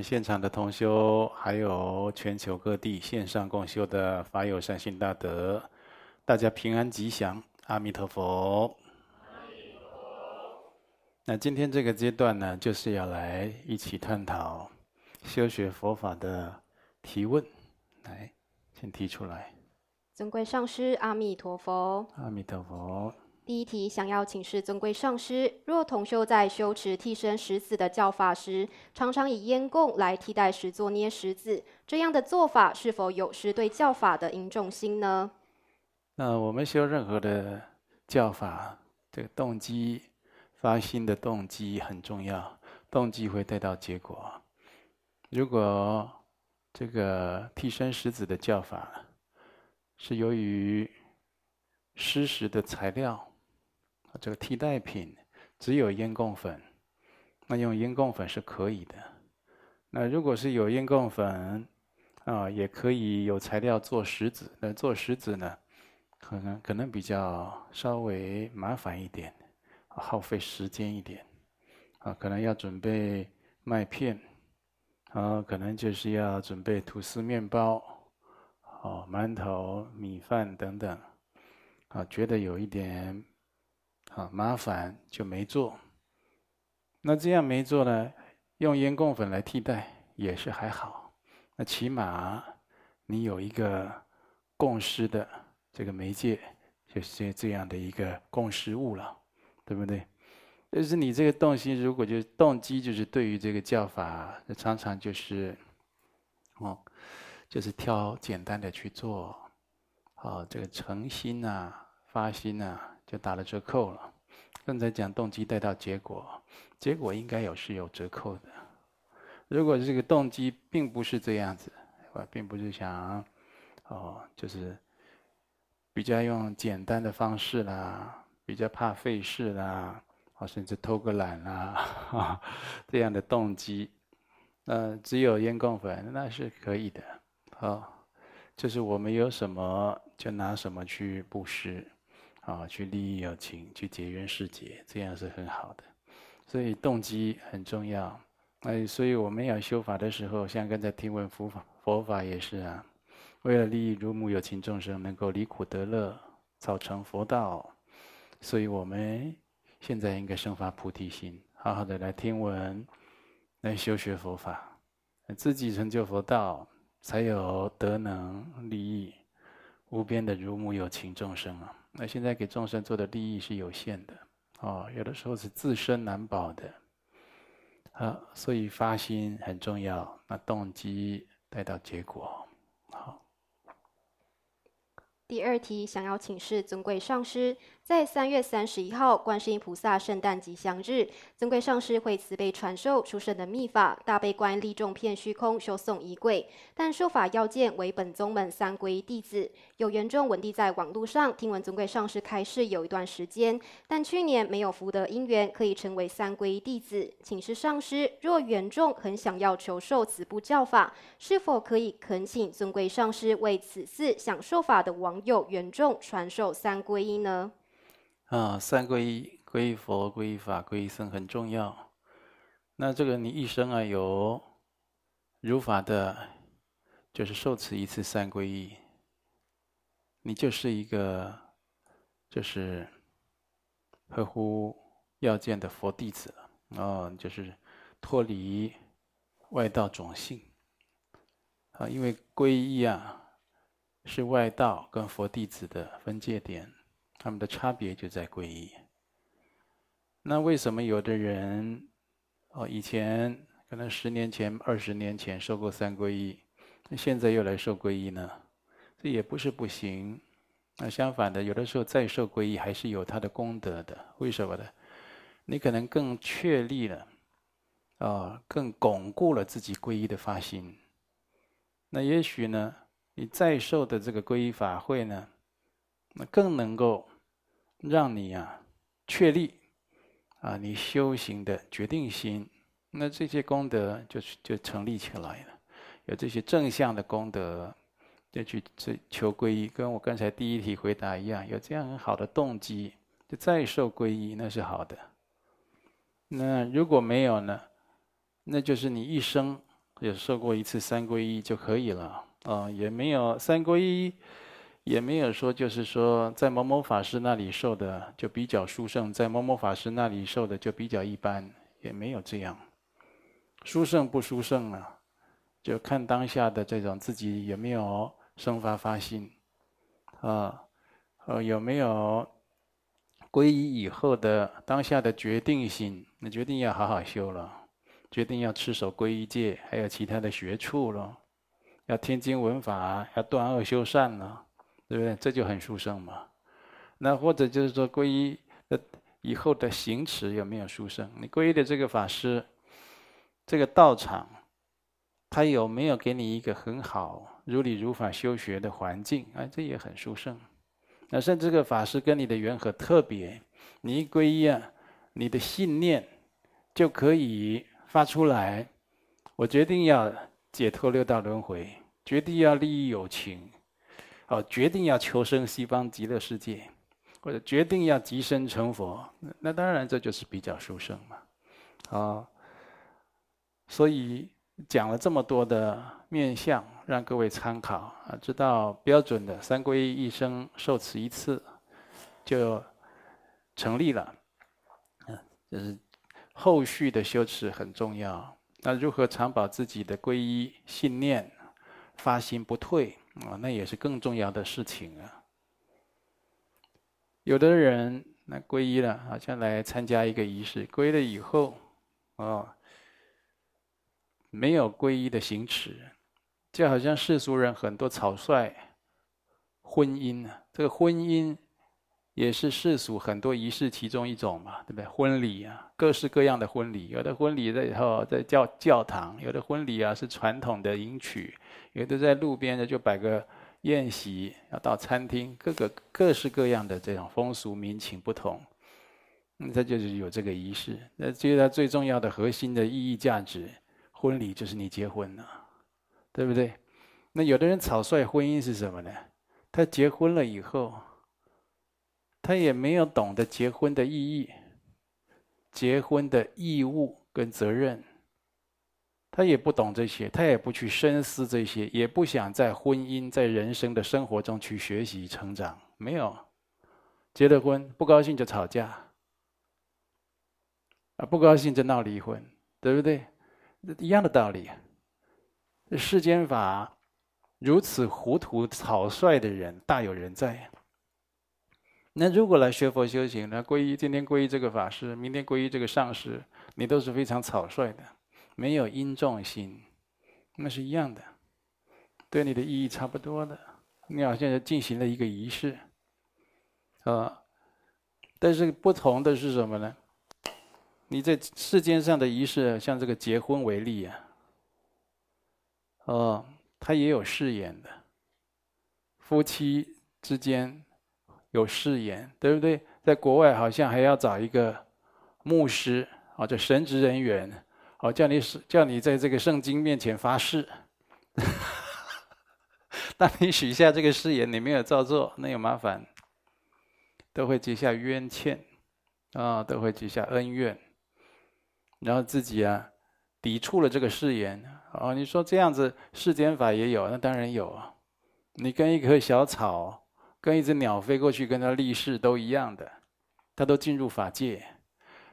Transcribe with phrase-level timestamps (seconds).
[0.00, 5.62] 们现场的同修，还有全球各地线上共修的法友善信大德，
[6.24, 8.74] 大家平安吉祥，阿弥陀佛。
[11.26, 14.70] 那今天这个阶段呢，就是要来一起探讨
[15.22, 16.50] 修学佛法的
[17.02, 17.44] 提问，
[18.04, 18.32] 来，
[18.72, 19.52] 先提出来。
[20.14, 22.06] 尊贵上师，阿弥陀佛。
[22.16, 23.12] 阿弥陀佛。
[23.46, 35.30] 第一题，想要请示尊贵上师：若同修在修持替身食子的教法时，常常以烟供来替代实作捏食子，这样的做法是否有失对教法的殷重心呢？
[36.14, 37.60] 那我们修任何的
[38.06, 38.78] 教法，
[39.10, 40.02] 这个动机、
[40.54, 42.56] 发心的动机很重要，
[42.90, 44.30] 动机会带到结果。
[45.30, 46.08] 如果
[46.72, 49.04] 这个替身食子的教法
[49.96, 50.88] 是由于
[51.94, 53.26] 施食的材料，
[54.18, 55.14] 这个替代品
[55.58, 56.60] 只有烟供粉，
[57.46, 58.94] 那用烟供粉是可以的。
[59.90, 61.66] 那如果是有烟供粉，
[62.24, 64.50] 啊，也可以有材料做食子。
[64.60, 65.58] 那做食子呢，
[66.18, 69.34] 可能可能比较稍微麻烦一点，
[69.88, 71.24] 耗费时间一点，
[71.98, 73.28] 啊，可能要准备
[73.64, 74.18] 麦片，
[75.10, 77.82] 啊，可能就是要准备吐司面包，
[78.82, 80.98] 哦，馒头、米饭等等，
[81.88, 83.24] 啊，觉得有一点。
[84.14, 85.78] 啊，麻烦就没做。
[87.00, 88.12] 那这样没做呢？
[88.58, 91.14] 用烟供粉来替代也是还好。
[91.56, 92.44] 那起码
[93.06, 93.90] 你有一个
[94.56, 95.26] 共识的
[95.72, 96.38] 这个媒介，
[96.86, 99.16] 就是这样的一个共识物了，
[99.64, 100.06] 对不对？
[100.72, 105.56] 就是你这个动心，如果就动机就是对于这个教法，常常就是
[106.58, 106.78] 哦，
[107.48, 109.36] 就是挑简单的去做，
[110.16, 112.98] 啊，这个诚心啊，发心啊。
[113.10, 114.12] 就打了折扣了。
[114.64, 116.24] 刚才讲动机带到结果，
[116.78, 118.42] 结果应该有是有折扣的。
[119.48, 121.72] 如果这个动机并不是这样子，
[122.12, 123.24] 我并不是想，
[123.88, 124.78] 哦，就是
[125.92, 130.00] 比较用简单的方式啦，比较怕费事啦，
[130.34, 132.40] 或甚至偷个懒啦，
[132.86, 133.90] 这样的动机，
[134.66, 137.02] 呃，只有烟供粉那是可以的。
[137.56, 137.92] 好，
[138.56, 141.84] 就是我们有什么就拿什么去布施。
[142.40, 145.84] 啊，去利益有情，去结缘世界，这样是很好的。
[146.46, 148.20] 所以动机很重要。
[148.60, 152.84] 哎，所以我们要修法的时候，像刚才听闻佛法，佛法也是啊，
[153.42, 156.18] 为了利益如母有情众生能够离苦得乐，
[156.58, 157.68] 早成佛道。
[158.40, 159.34] 所以我们
[159.80, 162.86] 现在应该生发菩提心，好好的来听闻，
[163.60, 164.78] 来修学佛法，
[165.36, 166.66] 自己成就佛道，
[167.00, 169.14] 才有德能利益
[169.90, 171.76] 无边的如母有情众生啊。
[171.92, 174.16] 那现在给众生做的利益是有限的，
[174.60, 176.74] 哦，有的时候是自身难保的，
[177.92, 182.48] 啊，所以发心很重要，那动机带到结果，
[182.90, 183.24] 好。
[185.26, 187.56] 第二题，想要请示尊贵上师。
[187.90, 191.04] 在三月三十一号，观世音菩萨圣诞吉祥日，
[191.36, 196.48] 尊贵上师会慈悲传授殊胜的密法，大悲观力众片虚空修诵仪轨。
[196.72, 199.50] 但受法要件为本宗门三皈弟子。
[199.78, 207.12] 有缘众闻弟在网络上听闻尊贵上师开示有一段时间，但去年没有福德因缘可以成为三皈弟子。
[207.24, 217.50] 请示上师，若缘众很想要求受此部教法，是否可以恳请尊贵上师为此次想受法的网友缘众传授三皈依呢？
[218.30, 221.90] 啊，三皈依，皈依佛、皈依法、皈依僧很重要。
[222.76, 224.40] 那这个你一生啊有
[225.40, 226.28] 如法的，
[227.12, 228.76] 就是受持一次三皈依，
[230.22, 231.36] 你就是一个
[232.30, 232.86] 就是
[234.08, 234.80] 合乎
[235.18, 236.80] 要件的佛弟子了。
[236.80, 237.52] 哦，就是
[238.00, 238.72] 脱离
[239.50, 240.40] 外道种性。
[241.72, 243.20] 啊，因为皈依啊
[244.04, 246.72] 是外道跟佛弟子的分界点。
[247.22, 248.72] 他们的差别就在皈依。
[250.22, 251.86] 那为什么有的人
[252.52, 256.38] 哦，以前可能十年前、二十年前受过三皈依，
[256.88, 258.30] 那现在又来受皈依呢？
[258.98, 260.18] 这也不是不行。
[260.78, 263.98] 那相反的，有的时候再受皈依还是有他的功德的。
[264.16, 264.64] 为什么呢？
[265.44, 267.06] 你可能更确立了，
[267.98, 270.74] 哦，更巩固了自己皈依的发心。
[271.90, 272.74] 那也许呢，
[273.14, 275.28] 你再受的这个皈依法会呢，
[276.14, 277.06] 那更能够。
[277.80, 278.60] 让你啊
[279.06, 279.54] 确立
[280.40, 282.48] 啊你修行的决定心，
[282.90, 285.58] 那这些功德就就成立起来了。
[286.06, 287.72] 有这些正向的功德，
[288.32, 292.92] 就去追求皈依，跟我刚才第一题回答一样，有这样很好的动机，
[293.28, 294.98] 就再受皈依，那是好的。
[296.28, 297.60] 那如果没有呢？
[298.44, 299.60] 那就是你一生
[300.00, 304.12] 也受过一次三皈依就可以了啊，也没有三皈依，
[304.84, 311.48] 也没有说就是说在某某法师那里受的就比较殊胜，在某某法师那里受的就比较一般，
[311.80, 312.56] 也没有这样。
[313.64, 314.98] 殊胜不殊胜啊，
[315.62, 319.30] 就看当下的这种自己有没有生发发心
[320.22, 320.62] 啊，
[321.26, 322.26] 呃，有没有
[323.30, 327.52] 皈依以后的当下的决定心，那决定要好好修了，
[328.10, 331.16] 决定要持守皈依戒，还有其他的学处了，
[331.84, 334.46] 要听经闻法，要断恶修善了，
[334.90, 335.16] 对不对？
[335.16, 336.26] 这就很殊胜嘛。
[336.98, 338.38] 那或者就是说皈依
[338.68, 338.78] 的
[339.22, 341.08] 以后的行持有没有殊胜？
[341.18, 342.44] 你皈依的这个法师。
[343.46, 344.28] 这个道场，
[345.28, 349.26] 他有没有给你一个很好如理如法修学的环境？
[349.34, 350.38] 哎，这也很殊胜。
[351.08, 353.42] 那甚至这个法师跟你的缘很特别，
[353.80, 354.70] 你一皈依啊，
[355.14, 356.06] 你的信念
[356.72, 358.68] 就可以发出来。
[359.34, 360.14] 我决定要
[360.52, 361.68] 解脱六道轮回，
[362.04, 363.50] 决定要利益有情，
[364.30, 366.62] 哦，决定要求生西方极乐世界，
[367.20, 369.04] 或者决定要即身成佛。
[369.40, 372.26] 那当然这就是比较殊胜嘛，啊。
[373.66, 374.28] 所以
[374.68, 381.42] 讲了这么多的面相，让各位参考啊，知道标准的三皈依一生受持一次
[382.24, 382.62] 就
[383.56, 384.14] 成立了。
[385.08, 385.18] 嗯，
[385.50, 385.76] 就是
[386.32, 388.36] 后续的修持很重要。
[388.60, 391.28] 那如何常保自己的皈依信念
[391.96, 393.36] 发心不退啊？
[393.40, 395.24] 那也是更重要的事情啊。
[397.24, 401.56] 有的人那皈依了，好像来参加一个仪式，皈依了以后，
[402.16, 402.48] 哦。
[404.32, 405.76] 没有皈依的行持，
[406.52, 408.54] 就好像世俗人很多草率
[409.60, 411.36] 婚姻啊，这个婚姻
[412.14, 414.84] 也是世俗很多仪式其中一种嘛，对不对？
[414.84, 421.34] 婚礼啊，各式各样的婚礼，有的婚礼在以后在教教堂，有的婚礼啊是传统的迎娶，
[421.72, 423.26] 有的在路边的就摆个
[423.62, 428.40] 宴席，要到餐厅，各个各式各样的这种风俗民情不同，
[429.36, 433.48] 那这就是有这个仪式，那其实它最重要的核心的意义价值。
[433.92, 435.28] 婚礼就是你结婚了，
[436.10, 436.54] 对不对？
[437.12, 438.90] 那有的人草率婚姻是什么呢？
[439.52, 440.72] 他结婚了以后，
[442.30, 444.30] 他也没有懂得结婚的意义、
[445.50, 447.82] 结婚的义务跟责任，
[449.10, 455.60] 他也不懂这些，他也不去深思这些，也不想在婚姻、在人生的生活中去学习成长。
[455.76, 456.16] 没有，
[457.14, 458.78] 结了婚不高兴就吵架，
[460.98, 462.24] 啊，不高兴就闹离婚，
[462.60, 463.04] 对不对？
[463.80, 464.48] 一样的道理，
[465.76, 466.78] 世间法
[467.40, 470.48] 如此糊涂草率的人大有人在。
[472.00, 476.24] 那如果来学佛修行，那皈依今天皈依这个法师，明天皈依这个上师，
[476.54, 477.84] 你都是非常草率的，
[478.36, 479.62] 没有因重心，
[480.36, 481.02] 那是一样的，
[482.08, 483.38] 对你的意义差不多的。
[483.88, 485.58] 你好像进行了一个仪式，
[486.84, 487.20] 啊，
[488.18, 489.76] 但是不同的是什么呢？
[490.88, 494.08] 你在世间上的仪式，像这个结婚为例啊，
[495.84, 496.26] 哦，
[496.58, 497.68] 他也有誓言的，
[498.96, 500.64] 夫妻之间
[501.30, 502.60] 有誓言，对不对？
[502.82, 504.66] 在国外好像还要找一个
[505.22, 507.44] 牧师啊，这神职人员，
[507.80, 510.48] 哦，叫你叫你在这个圣经面前发誓，
[512.96, 515.86] 当你许下这个誓言，你没有照做，那有麻烦，
[517.12, 518.44] 都会结下冤欠，
[519.12, 520.58] 啊，都会结下恩怨。
[521.80, 522.68] 然后自己啊，
[523.22, 524.92] 抵触了这个誓言哦。
[524.92, 527.72] 你说这样子世间法也有，那当然有啊。
[528.34, 529.79] 你跟一棵小草，
[530.20, 532.70] 跟一只鸟飞过去跟它立誓都一样的，
[533.34, 534.44] 它都进入法界。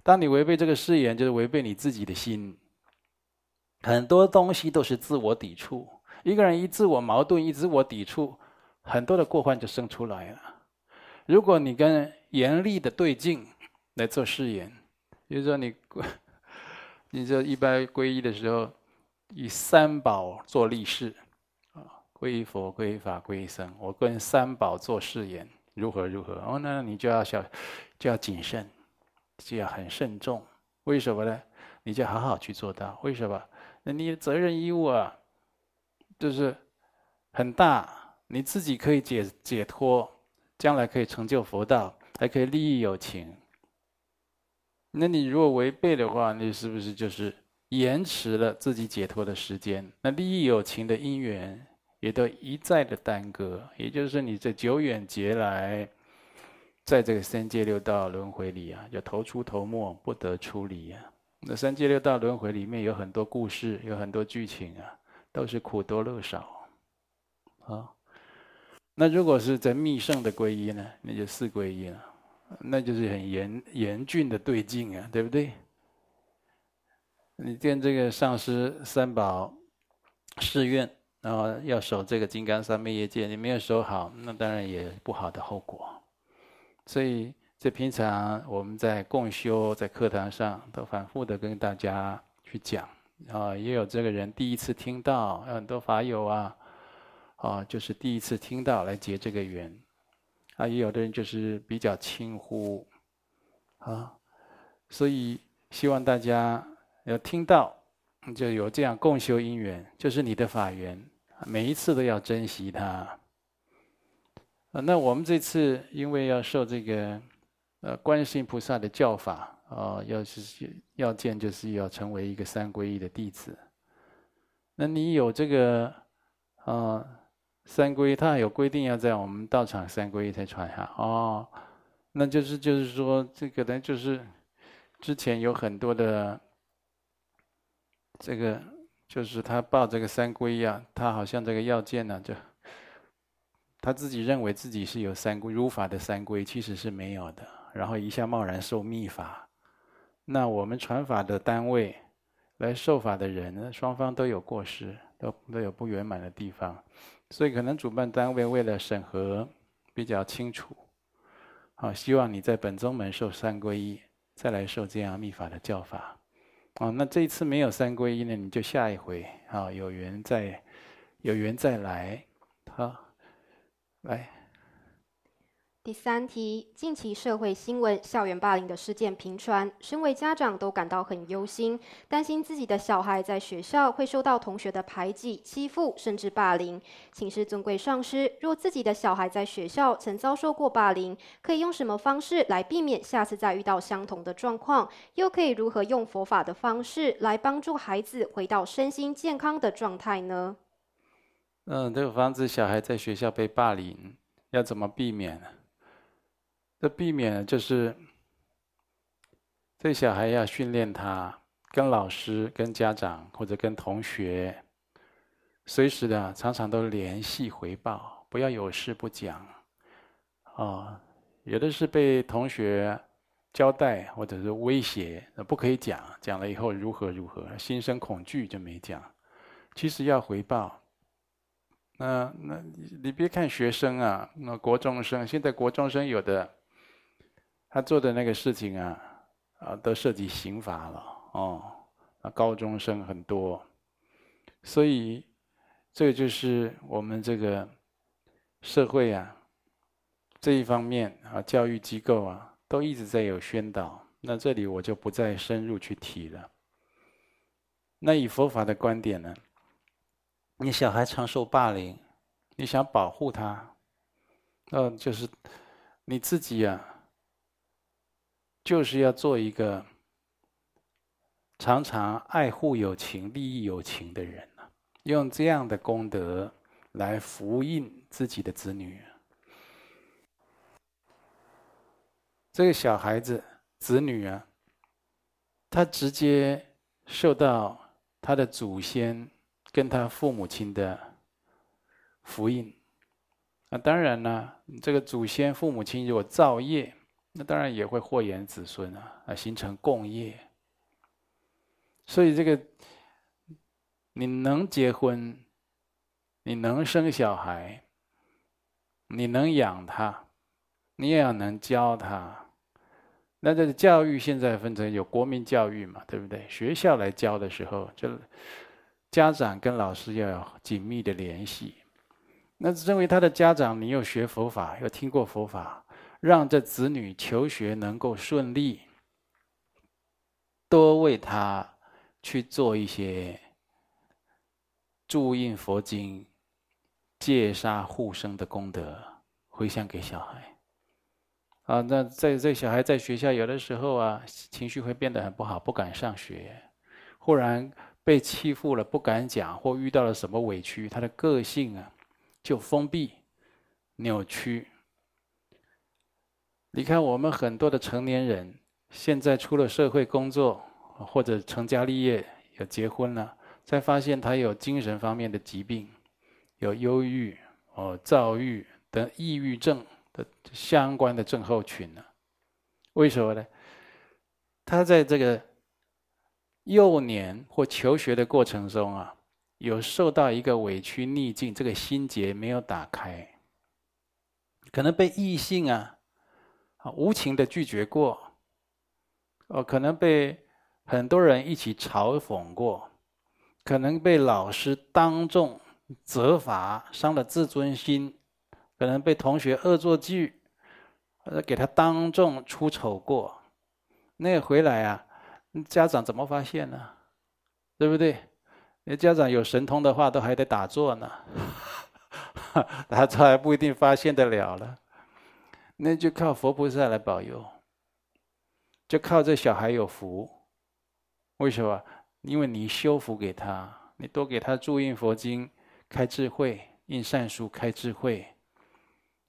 [0.04, 2.58] 当你违背这个誓言，就是违背你自己的心。
[3.82, 5.88] 很多东西都是自我抵触。
[6.24, 8.38] 一个人一自我矛盾，一自我抵触，
[8.84, 10.42] 很多的过患就生出来了。
[11.26, 13.48] 如果你跟严厉的对境
[13.96, 14.72] 来做誓言，
[15.28, 15.74] 比如说你。
[17.12, 18.70] 你这一般皈依的时候，
[19.34, 21.16] 以三宝做立誓，
[22.20, 26.34] 皈依佛、皈依法、皈依僧，我跟三宝做誓言，如何如何？
[26.46, 27.44] 哦，那你就要小，
[28.00, 28.68] 就要谨慎，
[29.38, 30.44] 就要很慎重。
[30.86, 31.42] 为什么呢？
[31.84, 33.00] 你就好好去做到。
[33.04, 33.42] 为什么？
[33.84, 35.16] 那你的责任义务啊，
[36.18, 36.56] 就是
[37.34, 37.88] 很大。
[38.30, 40.10] 你自己可以解解脱，
[40.58, 43.34] 将来可以成就佛道，还可以利益有情。
[44.92, 47.34] 那你如果违背的话，你是不是就是
[47.70, 49.90] 延迟了自己解脱的时间？
[50.02, 51.66] 那利益有情的因缘
[52.08, 55.86] 也都一再的耽搁，也就是你这久远劫来，
[56.86, 61.04] 在这个三界六道轮回里啊，就头出头没，不得出离啊。
[61.42, 64.98] 那三界六道轮回里面有很多故事，有很多剧情啊，
[65.34, 66.66] 都是苦多乐少，
[67.66, 67.92] 啊。
[68.96, 72.06] 那如果是在密圣的皈依呢，那就四皈依了，
[72.60, 75.52] 那就是很严严峻的对境啊，对不对？
[77.36, 79.54] 你见这个上师三宝
[80.38, 80.90] 誓愿，
[81.28, 85.86] 然后要守这个金刚三昧业戒，你没有守好，那当然也不好的后果。
[86.86, 92.88] 所以，这平常我们在共修，在课堂上都反复的跟大家去讲
[93.30, 96.56] 啊，也有这个人第一次听到，很多法友啊。
[97.36, 99.72] 啊，就是第一次听到来结这个缘，
[100.56, 102.88] 啊，也有的人就是比较轻忽，
[103.78, 104.12] 啊，
[104.90, 106.66] 所以希望大家
[107.04, 107.76] 要听到，
[108.34, 111.00] 就有这样共修因缘，就是你的法缘，
[111.46, 112.86] 每一次都要珍惜它。
[114.72, 117.22] 啊，那我们这次因为要受这个，
[117.82, 123.58] 呃，观世音菩萨的教法，啊，要是要见就是要成为一个三皈依的弟子，
[124.75, 125.94] 那你有这个，
[126.63, 127.06] 啊。
[127.70, 131.46] 三皈依，他有规定要在我们道场三皈依才传哈哦，
[132.13, 134.25] 那就是就是说这个呢，就是
[135.01, 136.39] 之前有很多的
[138.20, 138.63] 这个，
[139.08, 142.34] 就是他报这个三皈依啊，他好像这个要件呢、就
[143.80, 149.48] 他自己认为自己是有三皈如法的三皈，其实是没有的，然后一下贸然受密法，
[150.26, 151.96] 那我们传法的单位
[152.58, 156.78] 来受法的人呢，双方都有过失，都都有不圆满的地方。
[157.30, 159.48] 所以，可能主办单位为了审核
[159.94, 160.76] 比较清楚，
[161.76, 164.02] 好，希望你在本宗门受三皈依，
[164.36, 166.17] 再来受这样密法的教法。
[166.80, 170.62] 哦，那这一次没有三皈依呢，你就下一回，好，有缘再
[171.22, 172.24] 有缘再来，
[172.70, 172.96] 好，
[174.02, 174.37] 来。
[175.88, 181.79] 第三题，近期社会新闻校园霸凌的事件频传，身为家长都感到很忧心，
[182.10, 186.82] 担心自己的小孩在学校会受到同学的排挤、欺负，甚至霸凌。
[187.13, 194.89] 请示尊贵上师，若自己的小孩在学校曾遭受过霸凌，可以用什么方式来避免下次再遇到相同的状况？
[195.15, 200.58] 又可以如何用佛法的方式来帮助孩子回到身心健康的状态呢？
[201.67, 204.17] 嗯，这个防止小孩在学校被霸凌，
[204.50, 205.48] 要怎么避免呢？
[206.80, 207.96] 这避免就是，
[209.80, 211.36] 这小孩要训练他
[211.72, 214.64] 跟老师、跟家长或者跟同学，
[215.66, 219.44] 随时的常常都联系回报，不要有事不讲。
[220.58, 220.96] 哦，
[221.46, 223.00] 有的是被同学
[223.54, 229.04] 交代或者是威胁，不可以讲，讲了以后如何如何，心生恐惧就没讲。
[229.74, 230.80] 其实要回报。
[231.98, 232.64] 那那
[233.02, 236.54] 你别看学生啊，那国中生，现在国中生有的。
[237.70, 239.00] 他做的那个事情啊，
[239.60, 241.74] 啊，都涉及刑法了哦。
[242.22, 243.64] 啊，高中生很多，
[244.64, 245.24] 所以
[245.94, 247.70] 这就是我们这个
[248.62, 249.38] 社会啊
[250.42, 254.04] 这一方面啊，教育机构啊，都一直在有宣导。
[254.20, 256.50] 那这里我就不再深入去提了。
[258.00, 259.32] 那以佛法的观点呢，
[260.58, 261.98] 你小孩常受霸凌，
[262.56, 263.76] 你想保护他，
[264.70, 265.30] 那就是
[266.06, 266.97] 你自己啊。
[268.68, 269.86] 就是要做一个
[271.58, 274.46] 常常爱护友情、利益友情的人，
[275.04, 276.54] 用这样的功德
[276.92, 279.02] 来福荫自己的子女。
[282.52, 283.42] 这个小孩子、
[283.78, 284.46] 子女啊，
[285.70, 286.74] 他直接
[287.06, 287.80] 受到
[288.20, 289.30] 他的祖先
[289.72, 291.16] 跟他父母亲的
[292.24, 292.76] 福荫。
[293.70, 296.94] 那当然呢，这个祖先、父母亲如果造业。
[297.38, 300.39] 那当然也会祸延子孙啊，啊，形成共业。
[302.08, 302.60] 所以这个，
[304.13, 305.38] 你能结婚，
[306.44, 307.84] 你能生小孩，
[309.10, 310.25] 你能养他，
[310.96, 312.46] 你也要能教他。
[313.39, 316.44] 那这个教育现在分成有国民教育嘛，对不对？
[316.50, 318.10] 学校来教的时候，就
[319.12, 321.75] 家长跟老师要有紧密的联系。
[322.58, 325.84] 那认为他的家长，你又学佛法，又听过佛法。
[326.20, 328.82] 让这子女求学能够顺利，
[330.68, 331.76] 多为他
[332.24, 333.40] 去做一些
[335.08, 336.26] 注印佛经、
[337.20, 339.02] 戒杀护生的功德，
[339.50, 340.58] 回向给小孩。
[341.64, 346.62] 啊，那在这小孩在学校有的时候啊，情绪会变得很不好，不敢上学，
[347.20, 347.72] 忽然
[348.04, 351.92] 被欺负了，不敢讲，或遇到了什么委屈，他的个性啊
[352.42, 353.14] 就封闭、
[353.98, 354.68] 扭曲。
[356.78, 358.54] 你看，我们很多的成年人，
[358.92, 360.64] 现在出了社会工作，
[361.00, 362.24] 或者成家立业，
[362.60, 365.90] 有结婚了，才发现他有精神方面的疾病，
[366.60, 367.36] 有忧郁、
[367.74, 372.06] 哦躁郁等抑郁症的相关的症候群呢？
[372.94, 373.44] 为什么呢？
[374.64, 375.42] 他在这个
[376.66, 379.16] 幼年或求学的过程中啊，
[379.58, 383.28] 有受到一个委屈逆境，这个心结没有打开，
[384.72, 385.97] 可能被异性啊
[386.96, 388.32] 无情的拒绝过，
[389.48, 390.46] 哦，可能被
[390.86, 392.89] 很多人一起嘲讽过，
[393.63, 395.60] 可能被老师当众
[396.03, 398.20] 责罚，伤了自尊心，
[398.77, 400.41] 可能被同学恶作剧，
[401.25, 403.41] 呃，给他当众出丑过。
[404.17, 405.06] 那回来啊，
[405.67, 406.89] 家长怎么发现呢？
[407.77, 408.17] 对不对？
[408.86, 411.12] 那家长有神通的话，都还得打坐呢，
[412.89, 414.79] 他这还不一定发现得了了。
[415.78, 417.46] 那就靠佛菩萨来保佑，
[418.88, 420.30] 就靠这小孩有福。
[421.38, 421.82] 为什么？
[422.22, 425.50] 因为你修福给他，你多给他注印佛经，
[425.88, 428.26] 开智慧，印善书开智慧。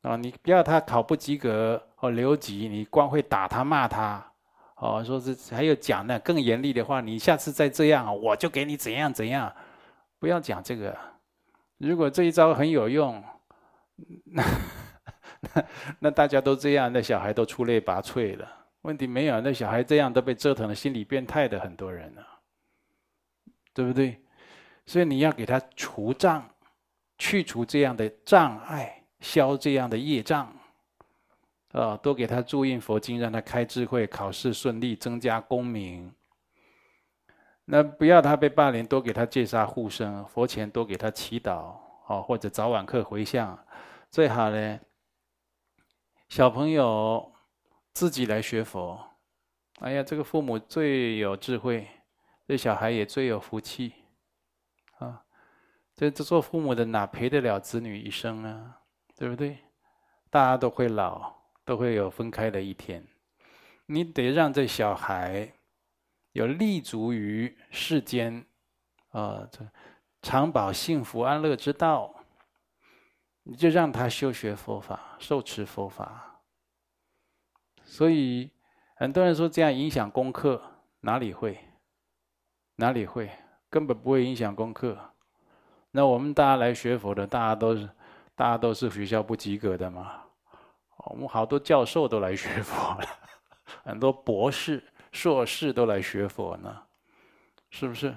[0.03, 4.33] 啊，你不要他考不及格或留级，你光会打他骂他。
[4.77, 9.55] 哦，说是还有讲呢更严厉的话，你下次再这样，我就给你怎样怎样。
[10.19, 10.97] 不要讲这个。
[11.77, 13.23] 如果这一招很有用，
[14.25, 14.43] 那
[15.41, 15.65] 那，
[16.01, 18.49] 那大家都这样，那小孩都出类拔萃了。
[18.83, 22.27] 问题没有，那小孩这样都被折腾的心理变态的很多人了，
[23.75, 24.21] 对不对？
[24.87, 26.49] 所以你要给他除障，
[27.19, 30.51] 去除这样的障碍，消这样的业障。
[31.73, 36.11] 啊，多给他注印佛经，让他开智慧，考试顺利，增加功名。
[37.67, 43.57] 那不要他被霸凌，多给他戒杀护生，佛前多给他祈祷，哦，或者早晚课回向。
[44.11, 44.81] 最好呢，
[46.29, 47.33] 小朋友
[47.93, 48.99] 自己来学佛。
[49.81, 51.89] 哎呀，这个父母最有智慧，
[52.47, 53.93] 这小孩也最有福气。
[54.99, 55.25] 啊，
[55.95, 58.81] 这这做父母的哪陪得了子女一生啊？
[59.17, 59.59] 对不对？
[60.31, 61.37] 大家都会老。
[61.69, 63.07] 都会有分开的一天，
[63.85, 65.53] 你得让这小孩
[66.33, 68.43] 有立足于世间，
[69.11, 69.71] 啊，这
[70.23, 72.18] 常保幸福安乐之道，
[73.51, 76.43] 你就让他修学佛法，受持佛法。
[77.83, 78.51] 所以
[78.95, 80.61] 很多人说这样影响功课，
[81.01, 81.59] 哪里会？
[82.77, 83.31] 哪里会？
[83.71, 84.99] 根本不会影响功课。
[85.93, 87.89] 那我们大家来学佛的，大家都是
[88.35, 90.25] 大家都是学校不及格的嘛。
[91.07, 93.09] 我们好多教授都来学佛了，
[93.83, 96.83] 很多博士、硕士都来学佛呢，
[97.71, 98.15] 是不是？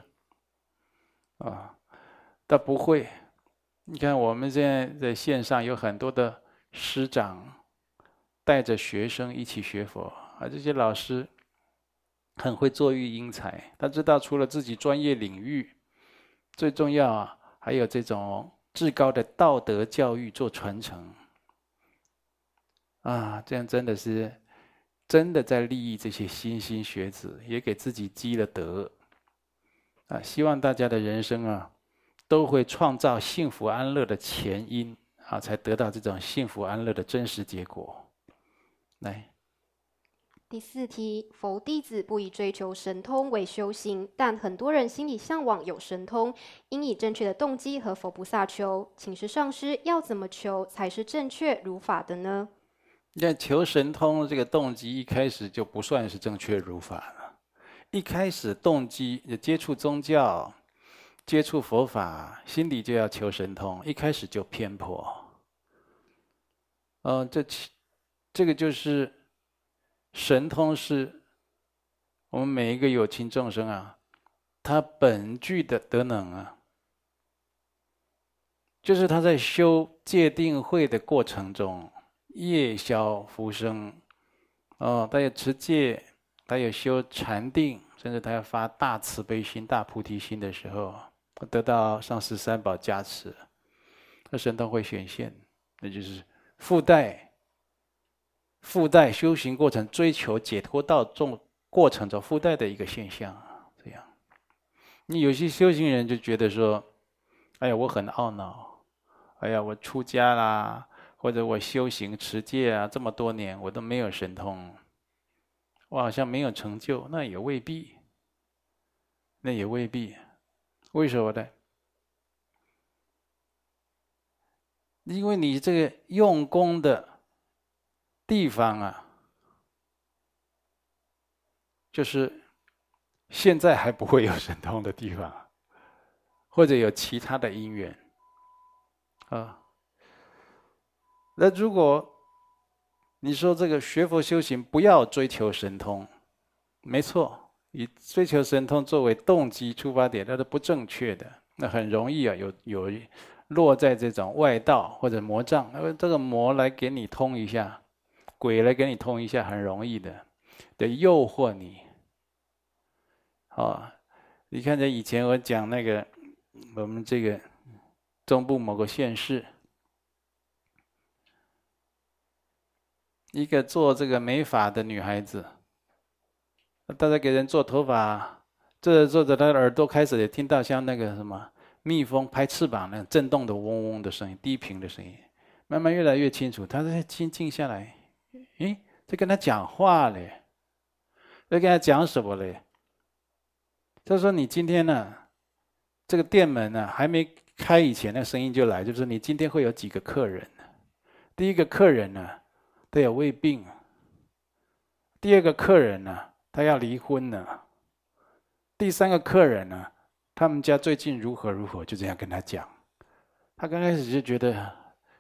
[1.38, 1.74] 啊，
[2.46, 3.08] 但不会。
[3.86, 6.42] 你看我们现在在线上有很多的
[6.72, 7.64] 师长
[8.44, 10.04] 带着学生一起学佛
[10.40, 11.28] 啊，这些老师
[12.36, 15.76] 很会作育英才，他知道除了自己专业领域，
[16.56, 21.14] 最重要啊，还有这种至高的道德教育做传承。
[23.02, 24.32] 啊，这样真的是，
[25.08, 28.90] 真的在利益这些莘莘学子，也给自己积了德。
[30.08, 31.72] 啊，希望大家的人生啊，
[32.32, 34.96] 都会创造幸福安乐的前因
[35.28, 38.10] 啊，才得到这种幸福安乐的真实结果。
[39.00, 39.30] 来，
[40.48, 46.34] 第四题，佛弟子不以追求神通为修行，但很多人心里向往有神通，
[46.70, 52.48] 应以正确的动机和佛菩萨求，请示上师要怎么求才是正确如法的呢？
[53.12, 57.36] 你看求神通这个动机一开始就不算是正确如法了。
[57.92, 60.50] 一开始动机接触宗教、
[61.32, 65.32] 接触佛法，心里就要求神通，一开始就偏颇。
[67.04, 67.42] 嗯，这
[68.34, 69.10] 这个就是
[70.12, 71.24] 神通是
[72.32, 73.98] 我们每一个有情众生啊，
[74.62, 76.58] 他本具的德能啊，
[78.82, 81.90] 就是他在修戒定慧的过程中。
[82.34, 83.94] 夜消浮生，
[84.80, 86.04] 哦，他有持戒，
[86.46, 90.94] 他有修禅定，甚至他要发大慈悲心、大菩提心的时候，
[91.50, 93.36] 得到上师三宝加持，
[94.30, 95.34] 那神通会显现，
[95.80, 96.24] 那就是
[96.58, 97.32] 附带
[98.62, 103.36] 附带修行过程、追求解脱道中过程中附带的一个现象。
[103.84, 104.04] 这样，
[105.06, 106.84] 你有些修行人就觉得说
[107.60, 108.84] ：“哎呀，我很懊恼，
[109.40, 110.88] 哎呀，我出家啦。”
[111.22, 114.76] 或者我修行持戒啊，这么多年我都没有神通，
[115.88, 117.96] 我好像没有成就，那也未必，
[119.42, 120.16] 那也未必，
[120.92, 121.48] 为什么呢？
[125.06, 127.20] 因为你这个用功的
[128.28, 129.06] 地方啊，
[131.92, 132.44] 就是
[133.30, 135.50] 现在还不会有神通的地方，
[136.48, 137.98] 或者有其他的因缘
[139.30, 139.64] 啊。
[141.36, 142.08] 那如果
[143.22, 146.08] 你说这个学佛修行不要追求神通，
[146.82, 147.41] 没错，
[147.72, 151.32] 以追求神通作为动机出发点，那是不正确的。
[151.56, 152.92] 那很容易啊，有有
[153.48, 157.82] 落在这种外道或者魔障，那么这个魔来给你通一下，
[158.38, 160.26] 鬼来给你通一下，很容易的，
[160.78, 161.82] 得诱惑你。
[163.50, 163.94] 啊，
[164.50, 166.08] 你看这以前我讲那个
[166.76, 167.40] 我们这个
[168.26, 169.46] 中部某个县市。
[173.34, 175.46] 一个做这个美发的女孩子，
[176.98, 178.42] 大家给人做头发，
[178.82, 181.50] 做着做着，他的耳朵开始也听到像那个什么
[181.84, 185.16] 蜜蜂拍翅膀那样震动的嗡嗡的声音，低频的声音，
[185.68, 186.66] 慢慢越来越清楚。
[186.66, 187.96] 他在静静下来，
[188.60, 188.78] 诶，
[189.08, 190.42] 在跟他讲话嘞，
[191.50, 192.62] 在跟他讲什么嘞？
[194.04, 195.14] 他说：“你今天呢，
[196.08, 197.28] 这个店门呢还没
[197.58, 200.46] 开以前，那声音就来，就是你今天会有几个客人。
[201.36, 202.30] 第一个客人呢。”
[202.94, 203.66] 他有胃病。
[205.22, 206.20] 第二个客人呢，
[206.52, 207.66] 他要离婚了。
[208.78, 209.92] 第三个客人呢，
[210.34, 212.68] 他们家最近如何如何，就这样跟他讲。
[213.56, 214.76] 他刚开始就觉得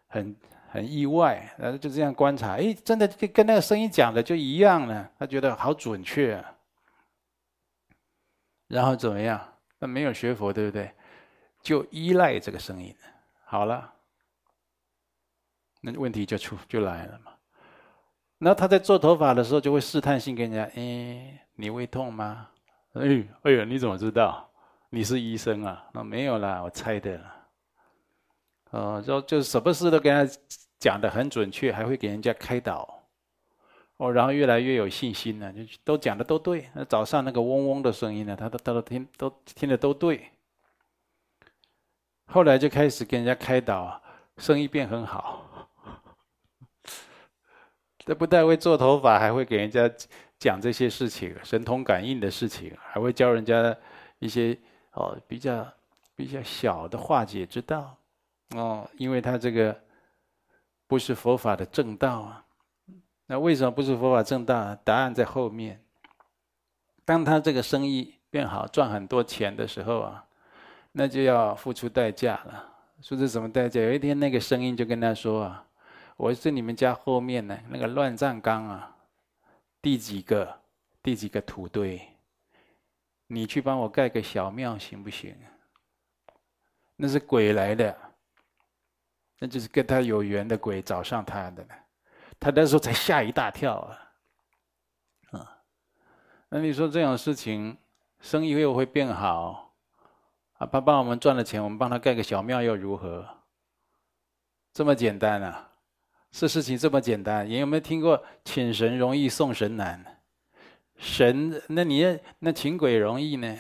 [0.07, 0.35] 很
[0.69, 5.11] 很意外，然后就这样观察，哎，真的跟跟那个声音讲的就一样了。
[5.19, 6.57] 他觉得好准确啊。
[8.67, 9.39] 然后怎么样？
[9.79, 10.91] 那没有学佛，对不对？
[11.61, 12.95] 就依赖这个声音。
[13.45, 13.93] 好了，
[15.81, 17.33] 那问题就出就来了嘛。
[18.43, 22.47] 那他在做头发的时候，就会试探性跟人家：“哎，你胃痛吗
[22.93, 24.49] ？”“哎，哎呀，你怎么知道？
[24.89, 27.21] 你是医生啊？”“那没有啦，我猜的。
[28.71, 30.33] ”“哦，就就什么事都跟他
[30.79, 33.03] 讲的很准确，还会给人家开导。
[33.97, 36.67] ”“哦，然后越来越有信心了，就都讲的都对。
[36.73, 40.31] 那早上那个嗡嗡的声音呢，他都他都听都听得都对。
[42.25, 44.01] 后来就开始跟人家开导，
[44.37, 45.40] 生意变很好。”
[48.05, 49.89] 这不但会做头发，还会给人家
[50.39, 53.75] 讲这些事情，神通感应的事情，还会教人家
[54.19, 54.57] 一些
[54.93, 55.67] 哦比较
[56.15, 57.95] 比较小的化解之道
[58.55, 59.79] 哦，因为他这个
[60.87, 62.43] 不是佛法的正道啊。
[63.27, 64.75] 那为什么不是佛法正道？
[64.83, 65.81] 答案在后面。
[67.05, 70.25] 当他这个生意变好，赚很多钱的时候啊，
[70.91, 72.67] 那就要付出代价了。
[73.01, 73.79] 说是什么代价？
[73.79, 75.65] 有一天那个声音就跟他说啊。
[76.21, 78.95] 我是你们家后面呢，那个乱葬岗啊，
[79.81, 80.61] 第几个，
[81.01, 81.99] 第几个土堆，
[83.25, 85.35] 你去帮我盖个小庙行不行？
[86.95, 87.97] 那是鬼来的，
[89.39, 91.65] 那就是跟他有缘的鬼找上他的，
[92.39, 95.57] 他那时候才吓一大跳啊，啊，
[96.49, 97.75] 那你说这种事情，
[98.19, 99.73] 生意又会变好，
[100.59, 103.27] 啊，他帮我们赚了钱，我们帮他盖个小庙又如何？
[104.71, 105.69] 这么简单啊？
[106.31, 110.03] 这事情这么简单，你有没有听过“请神容易送神难”？
[110.97, 113.57] 神，那你那请鬼容易呢？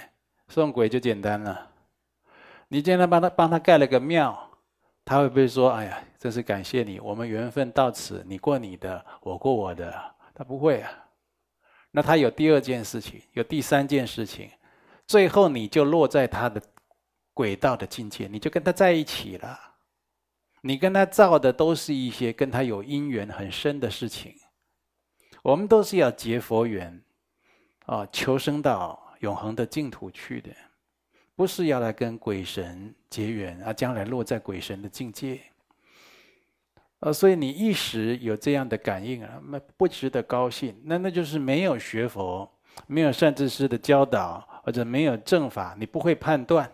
[0.47, 1.69] 送鬼就简单了。
[2.69, 4.49] 你今天帮他帮他盖了个庙，
[5.03, 9.93] 他会不会说：“哎呀，真是感谢你，我们缘分到此，你过你的，我过我的。”
[10.33, 10.91] 他不会啊。
[11.91, 14.49] 那他有第二件事情，有第三件事情，
[15.05, 16.61] 最后你就落在他的
[17.33, 19.59] 轨道的境界，你就跟他在一起了。
[20.61, 24.35] 你跟他造的都是一些跟他有因缘很深的事情，
[25.41, 27.01] 我们都是要结佛缘，
[27.87, 30.51] 啊，求生到永恒的净土去的，
[31.35, 35.39] 不是要来跟鬼神结缘啊，将来落在鬼神的境界，
[36.99, 42.47] 呃，所以你一时有这样的感应啊，那不值得高兴，那那就是没有学佛，
[42.85, 46.71] 没有善知识的教导，或者没有正法，你不会判断，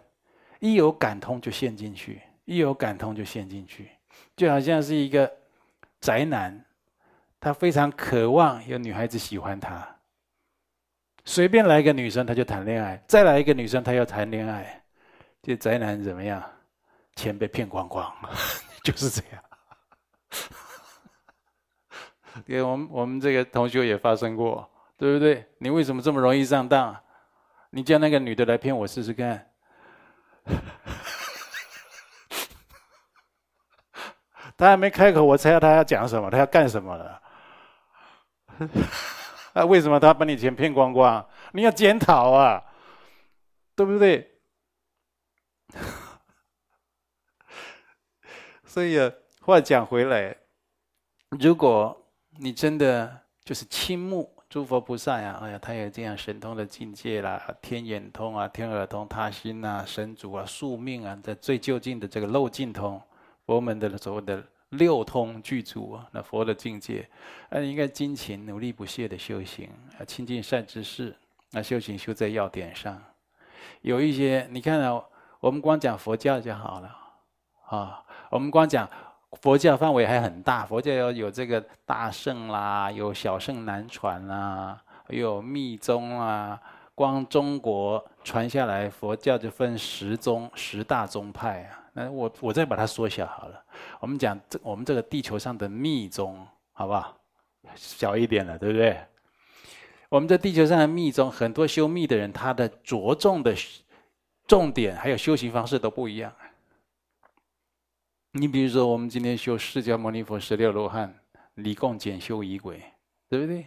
[0.60, 2.22] 一有感通就陷进去。
[2.48, 3.92] 一有感通就陷进去，
[4.38, 5.30] 就好像是一个
[6.00, 6.66] 宅男，
[7.42, 9.86] 他非常渴望有女孩子喜欢他，
[11.26, 14.82] 随便来一个女生他就谈恋爱，再来一个女生他要谈恋爱，
[15.42, 16.42] 这宅男怎么样？
[17.18, 18.10] 钱被骗光光，
[18.82, 19.44] 就是这样。
[22.46, 25.46] 因为我们我们这个同学也发生过，对不对？
[25.58, 26.96] 你为什么这么容易上当？
[27.72, 29.50] 你叫那个女的来骗我试试看。
[34.58, 37.22] 他还没开口，我猜他要讲什么，他要干什么了？
[39.54, 41.24] 啊，为什么他把你钱骗光光？
[41.54, 42.64] 你要检讨啊，
[43.76, 44.40] 对不对？
[48.66, 50.36] 所以啊，话讲回来，
[51.40, 52.06] 如果
[52.40, 63.02] 你真的就是倾慕诸佛菩萨呀，哎呀，他有这样神通的境界啦，天眼通啊，天耳通、他心啊，神足啊，宿命啊，在最究竟的这个漏尽通，
[63.48, 67.10] 佛门的所谓的六通具足啊，那佛的境界，
[67.50, 69.68] 那应该精勤努力不懈的修行，
[70.00, 71.16] 啊，亲近善知识，
[71.52, 73.02] 那修行修在要点上，
[73.82, 75.04] 有一些你看啊，
[75.40, 76.96] 我们光讲佛教就好了，
[77.70, 78.88] 啊，我们光讲。
[79.42, 86.60] 佛教范围还很大，佛教要有这个大乘啦，有小乘南传啦，有密宗啊。
[86.96, 91.87] 光中国传下来，佛教就分十宗、十大宗派啊。
[92.00, 93.66] 那我我再把它缩小好了，
[94.00, 97.20] 我们讲这我们这个地球上的密宗，好不好？
[97.74, 99.04] 小一点了，对不对？
[100.10, 103.56] 我们这地球上的密宗，很多修密的人，他的着重的
[104.46, 106.32] 重点还有修行方式都不一样。
[108.34, 111.12] 你比如说，我们今天修释迦牟尼佛十六罗汉，
[111.56, 112.84] 离共减修仪轨，
[113.28, 113.66] 对不对？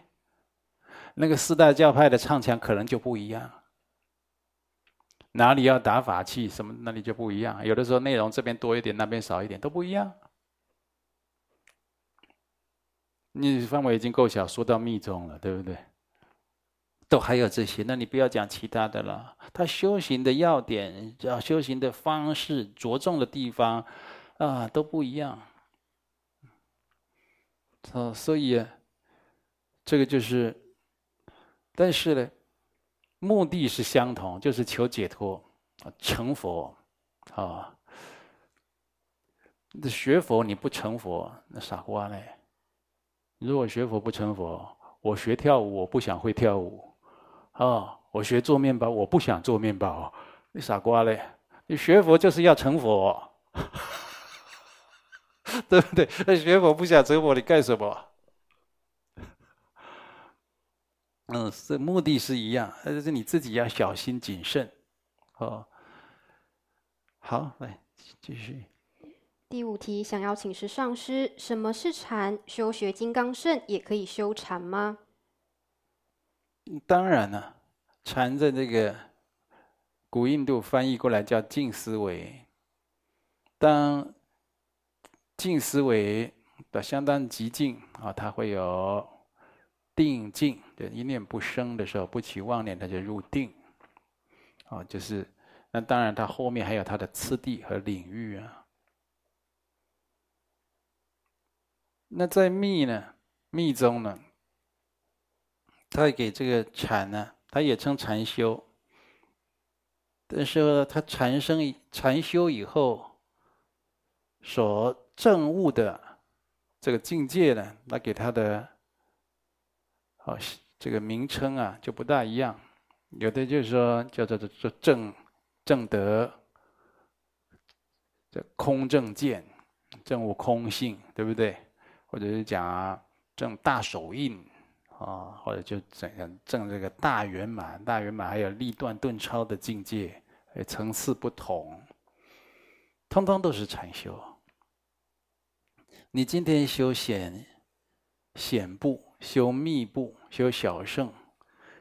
[1.15, 3.51] 那个四大教派的唱腔可能就不一样，
[5.33, 7.65] 哪里要打法器什么，那里就不一样。
[7.65, 10.13] 有的时候内容这边多一点，那边少一点，都不一样。
[13.33, 15.77] 你范围已经够小，说到密宗了，对不对？
[17.09, 19.37] 都还有这些，那你不要讲其他的了。
[19.53, 23.85] 他修行的要点，要修行的方式，着重的地方。
[24.39, 25.39] 啊，都不一样。
[27.93, 28.65] 啊，所以
[29.85, 30.57] 这个就是，
[31.75, 32.31] 但是呢，
[33.21, 35.41] 目的是相同，就是求解脱，
[35.99, 36.75] 成佛，
[37.35, 37.73] 啊。
[39.73, 42.25] 那学佛你不成佛，那傻瓜嘞。
[43.39, 44.69] 如果学佛不成佛，
[45.01, 46.93] 我学跳舞，我不想会跳舞，
[47.53, 50.13] 啊，我学做面包，我不想做面包，
[50.51, 51.23] 你傻瓜嘞。
[51.67, 53.17] 你学佛就是要成佛。
[55.69, 56.09] 对不对？
[56.27, 58.07] 那学佛不想成佛，你干什么？
[61.33, 64.71] 嗯，是目的是一样，但是你自己要小心谨慎。
[65.39, 65.67] 哦，
[67.19, 67.79] 好，来
[68.21, 68.65] 继续。
[69.49, 72.39] 第五题，想要请示上师，什么是禅？
[72.47, 74.99] 修学金刚乘也可以修禅吗？
[76.87, 77.57] 当然了，
[78.05, 78.95] 禅在这个
[80.09, 82.47] 古印度翻译过来叫静思维。
[83.59, 84.15] 当
[85.37, 86.33] 静思维
[86.71, 89.09] 的相当极静啊，它会有
[89.97, 93.55] 定静，一念不生的时候，不起妄念，它就入定。
[94.67, 95.27] 啊，就是
[95.73, 98.67] 那当然，它后面还有它的次第和领域啊。
[102.09, 103.15] 那在密呢，
[103.51, 104.19] 密宗呢，
[105.89, 108.65] 它给这个禅呢，它也称禅修，
[110.27, 113.21] 但是它禅生禅修以后
[114.43, 116.19] 所证悟的
[116.81, 118.69] 这个境界呢，那给他的
[120.17, 120.39] 好哦
[120.81, 122.59] 这个名称啊就不大一样，
[123.11, 125.15] 有的就是说叫做做正
[125.63, 126.33] 正德
[128.31, 129.45] 这空正见，
[130.03, 131.55] 正悟空性，对不对？
[132.07, 132.99] 或者是讲啊
[133.37, 134.43] 正大手印
[134.89, 140.23] 啊，或者就怎样正这个大圆满，大圆满还有立断顿超的境界，
[140.67, 141.79] 层次不同，
[143.11, 144.19] 通通都是禅修。
[146.11, 147.47] 你今天修显
[148.37, 151.13] 显部、修密部、修小圣、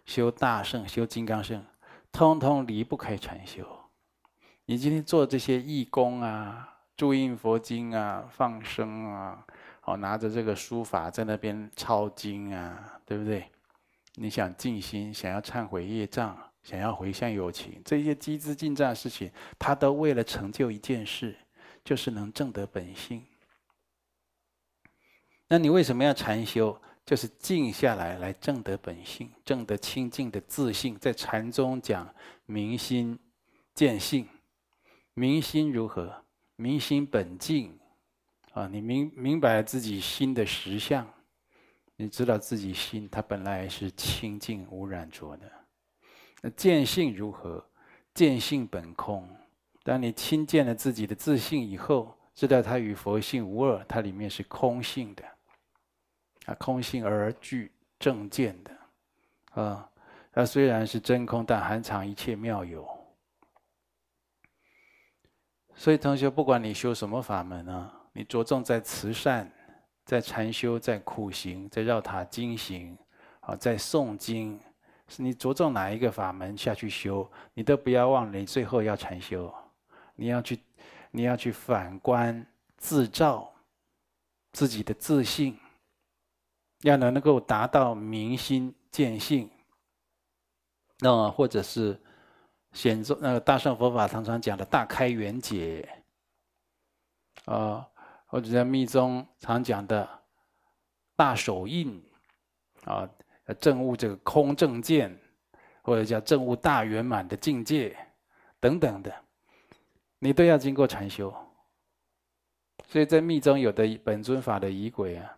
[0.06, 1.65] 修大圣、修金刚圣，
[2.12, 3.65] 通通离不开禅修。
[4.65, 9.45] 你今天做这些义工啊、注印佛经啊、放生啊，
[9.86, 13.49] 哦，拿着这个书法在那边抄经啊，对不对？
[14.15, 21.36] 你想静心，想要忏悔业障，想要回向有情，这些积资净障的事情，他都为了成就一件事，
[21.84, 23.25] 就是能证得本性。
[25.47, 26.80] 那你为什么要禅修？
[27.10, 30.95] 就是静下来，来证得本性，证得清净的自信。
[31.00, 32.08] 在禅宗讲
[32.45, 33.17] 明心
[33.74, 34.28] 见性，
[35.15, 36.24] 明心如何？
[36.56, 37.76] 明心本净
[38.52, 38.67] 啊！
[38.67, 41.12] 你明明白自己心的实相，
[41.95, 45.52] 你知道自己心它本来是清净无染浊的。
[46.43, 47.67] 那见性如何？
[48.13, 49.28] 见性本空。
[49.82, 55.24] 当你亲见了自己的自信以后，知道它与佛性无二，它里面是空性的。
[56.45, 59.89] 啊，空性而具正见的，啊，
[60.32, 62.88] 它虽然是真空，但含藏一切妙有。
[65.75, 69.49] 所以同学，不管你修什么法门啊，你着重在慈善，
[70.04, 72.97] 在禅修，在苦行，在绕塔经行，
[73.41, 74.60] 啊，在诵经，
[75.08, 79.54] 是你着重哪一个法门下去修，你都不要忘了，你最后要禅修，
[80.15, 80.60] 你要去，
[81.12, 82.45] 你要去反观
[82.78, 83.49] 自照
[84.52, 85.58] 自己的自信。
[86.82, 89.50] 要能能够达到明心见性，
[91.00, 92.00] 那或者是
[92.72, 95.88] 显宗那个大乘佛法常常讲的大开圆解，
[97.46, 97.86] 啊，
[98.26, 100.08] 或者在密宗常讲的
[101.15, 102.02] 大手印，
[102.86, 103.10] 啊，
[103.60, 105.20] 证悟这个空正见，
[105.82, 107.98] 或者叫证悟大圆满的境界
[108.60, 109.13] 等等的，
[110.20, 111.34] 你都要经过禅修。
[112.88, 115.38] 所以在密宗有的本尊法的仪轨啊，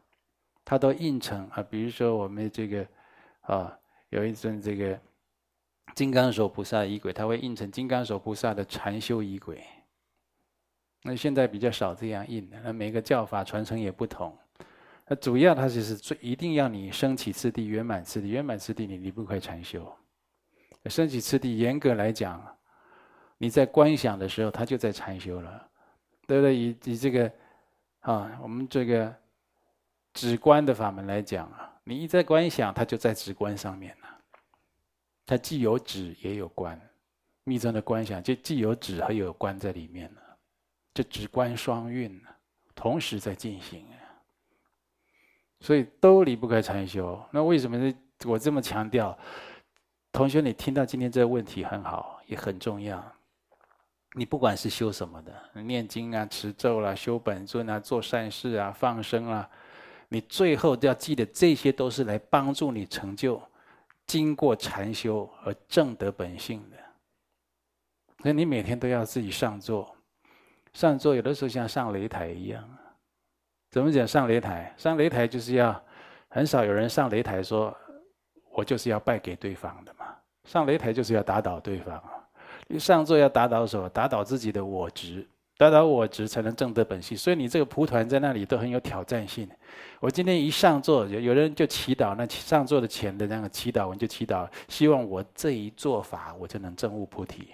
[0.64, 2.88] 它都印成啊，比如说我们这个
[3.42, 3.78] 啊，
[4.10, 5.00] 有一尊这个
[5.96, 9.64] 金刚手菩萨仪轨，它会印成金刚手菩萨的禅修仪轨。
[11.04, 14.38] 那现在比较少这样印的，那每个教法传承也不同。
[15.08, 19.92] 那主要它就是最一定要你升起次第圆满次第，圆满次第你离不开禅修。
[20.86, 22.44] 升起次第严格来讲，
[23.38, 25.70] 你在观想的时候，它就在禅修了，
[26.28, 26.56] 对不对？
[26.56, 27.32] 以以这个。
[28.02, 29.16] 啊，我们这个
[30.14, 34.08] 止观的法门来讲啊，你一在观想，它就在止观上面了。
[35.26, 36.80] 它既有止也有观，
[37.44, 40.22] 密宗的观想就既有止还有观在里面了，
[40.94, 42.22] 就止观双运，
[42.76, 43.86] 同时在进行。
[45.64, 47.24] 所以都离不开禅修。
[47.32, 47.94] 那为什么呢？
[48.26, 49.16] 我这么强调，
[50.12, 53.00] 同学，你听到今天这个问题很好，也很重要。
[54.14, 59.48] 你不管是修什么的，念经啊、持咒啦、修本尊啊、做善事啊、放生啊，
[60.14, 63.42] 你最后要记得，这些都是来帮助你成就，
[64.06, 66.76] 经过禅修而证得本性的。
[68.22, 69.96] 所以你每天都要自己上座，
[70.74, 72.62] 上座有的时候像上擂台一样。
[73.70, 74.76] 怎么讲上擂台？
[74.78, 75.82] 上擂台就是要，
[76.28, 77.74] 很少有人上擂台说，
[78.52, 80.14] 我就是要败给对方的嘛。
[80.44, 82.28] 上擂台就是要打倒对方啊。
[82.78, 83.88] 上座要打倒什么？
[83.88, 85.26] 打倒自己的我执，
[85.62, 87.16] 达到我执才能证得本性。
[87.16, 89.48] 所以你这个蒲团在那里都很有挑战性。
[90.00, 97.50] 我今天一上座，有有人就祈祷，那上座的前的那个祈祷文就祈祷，希望我这一做法我就能证悟菩提，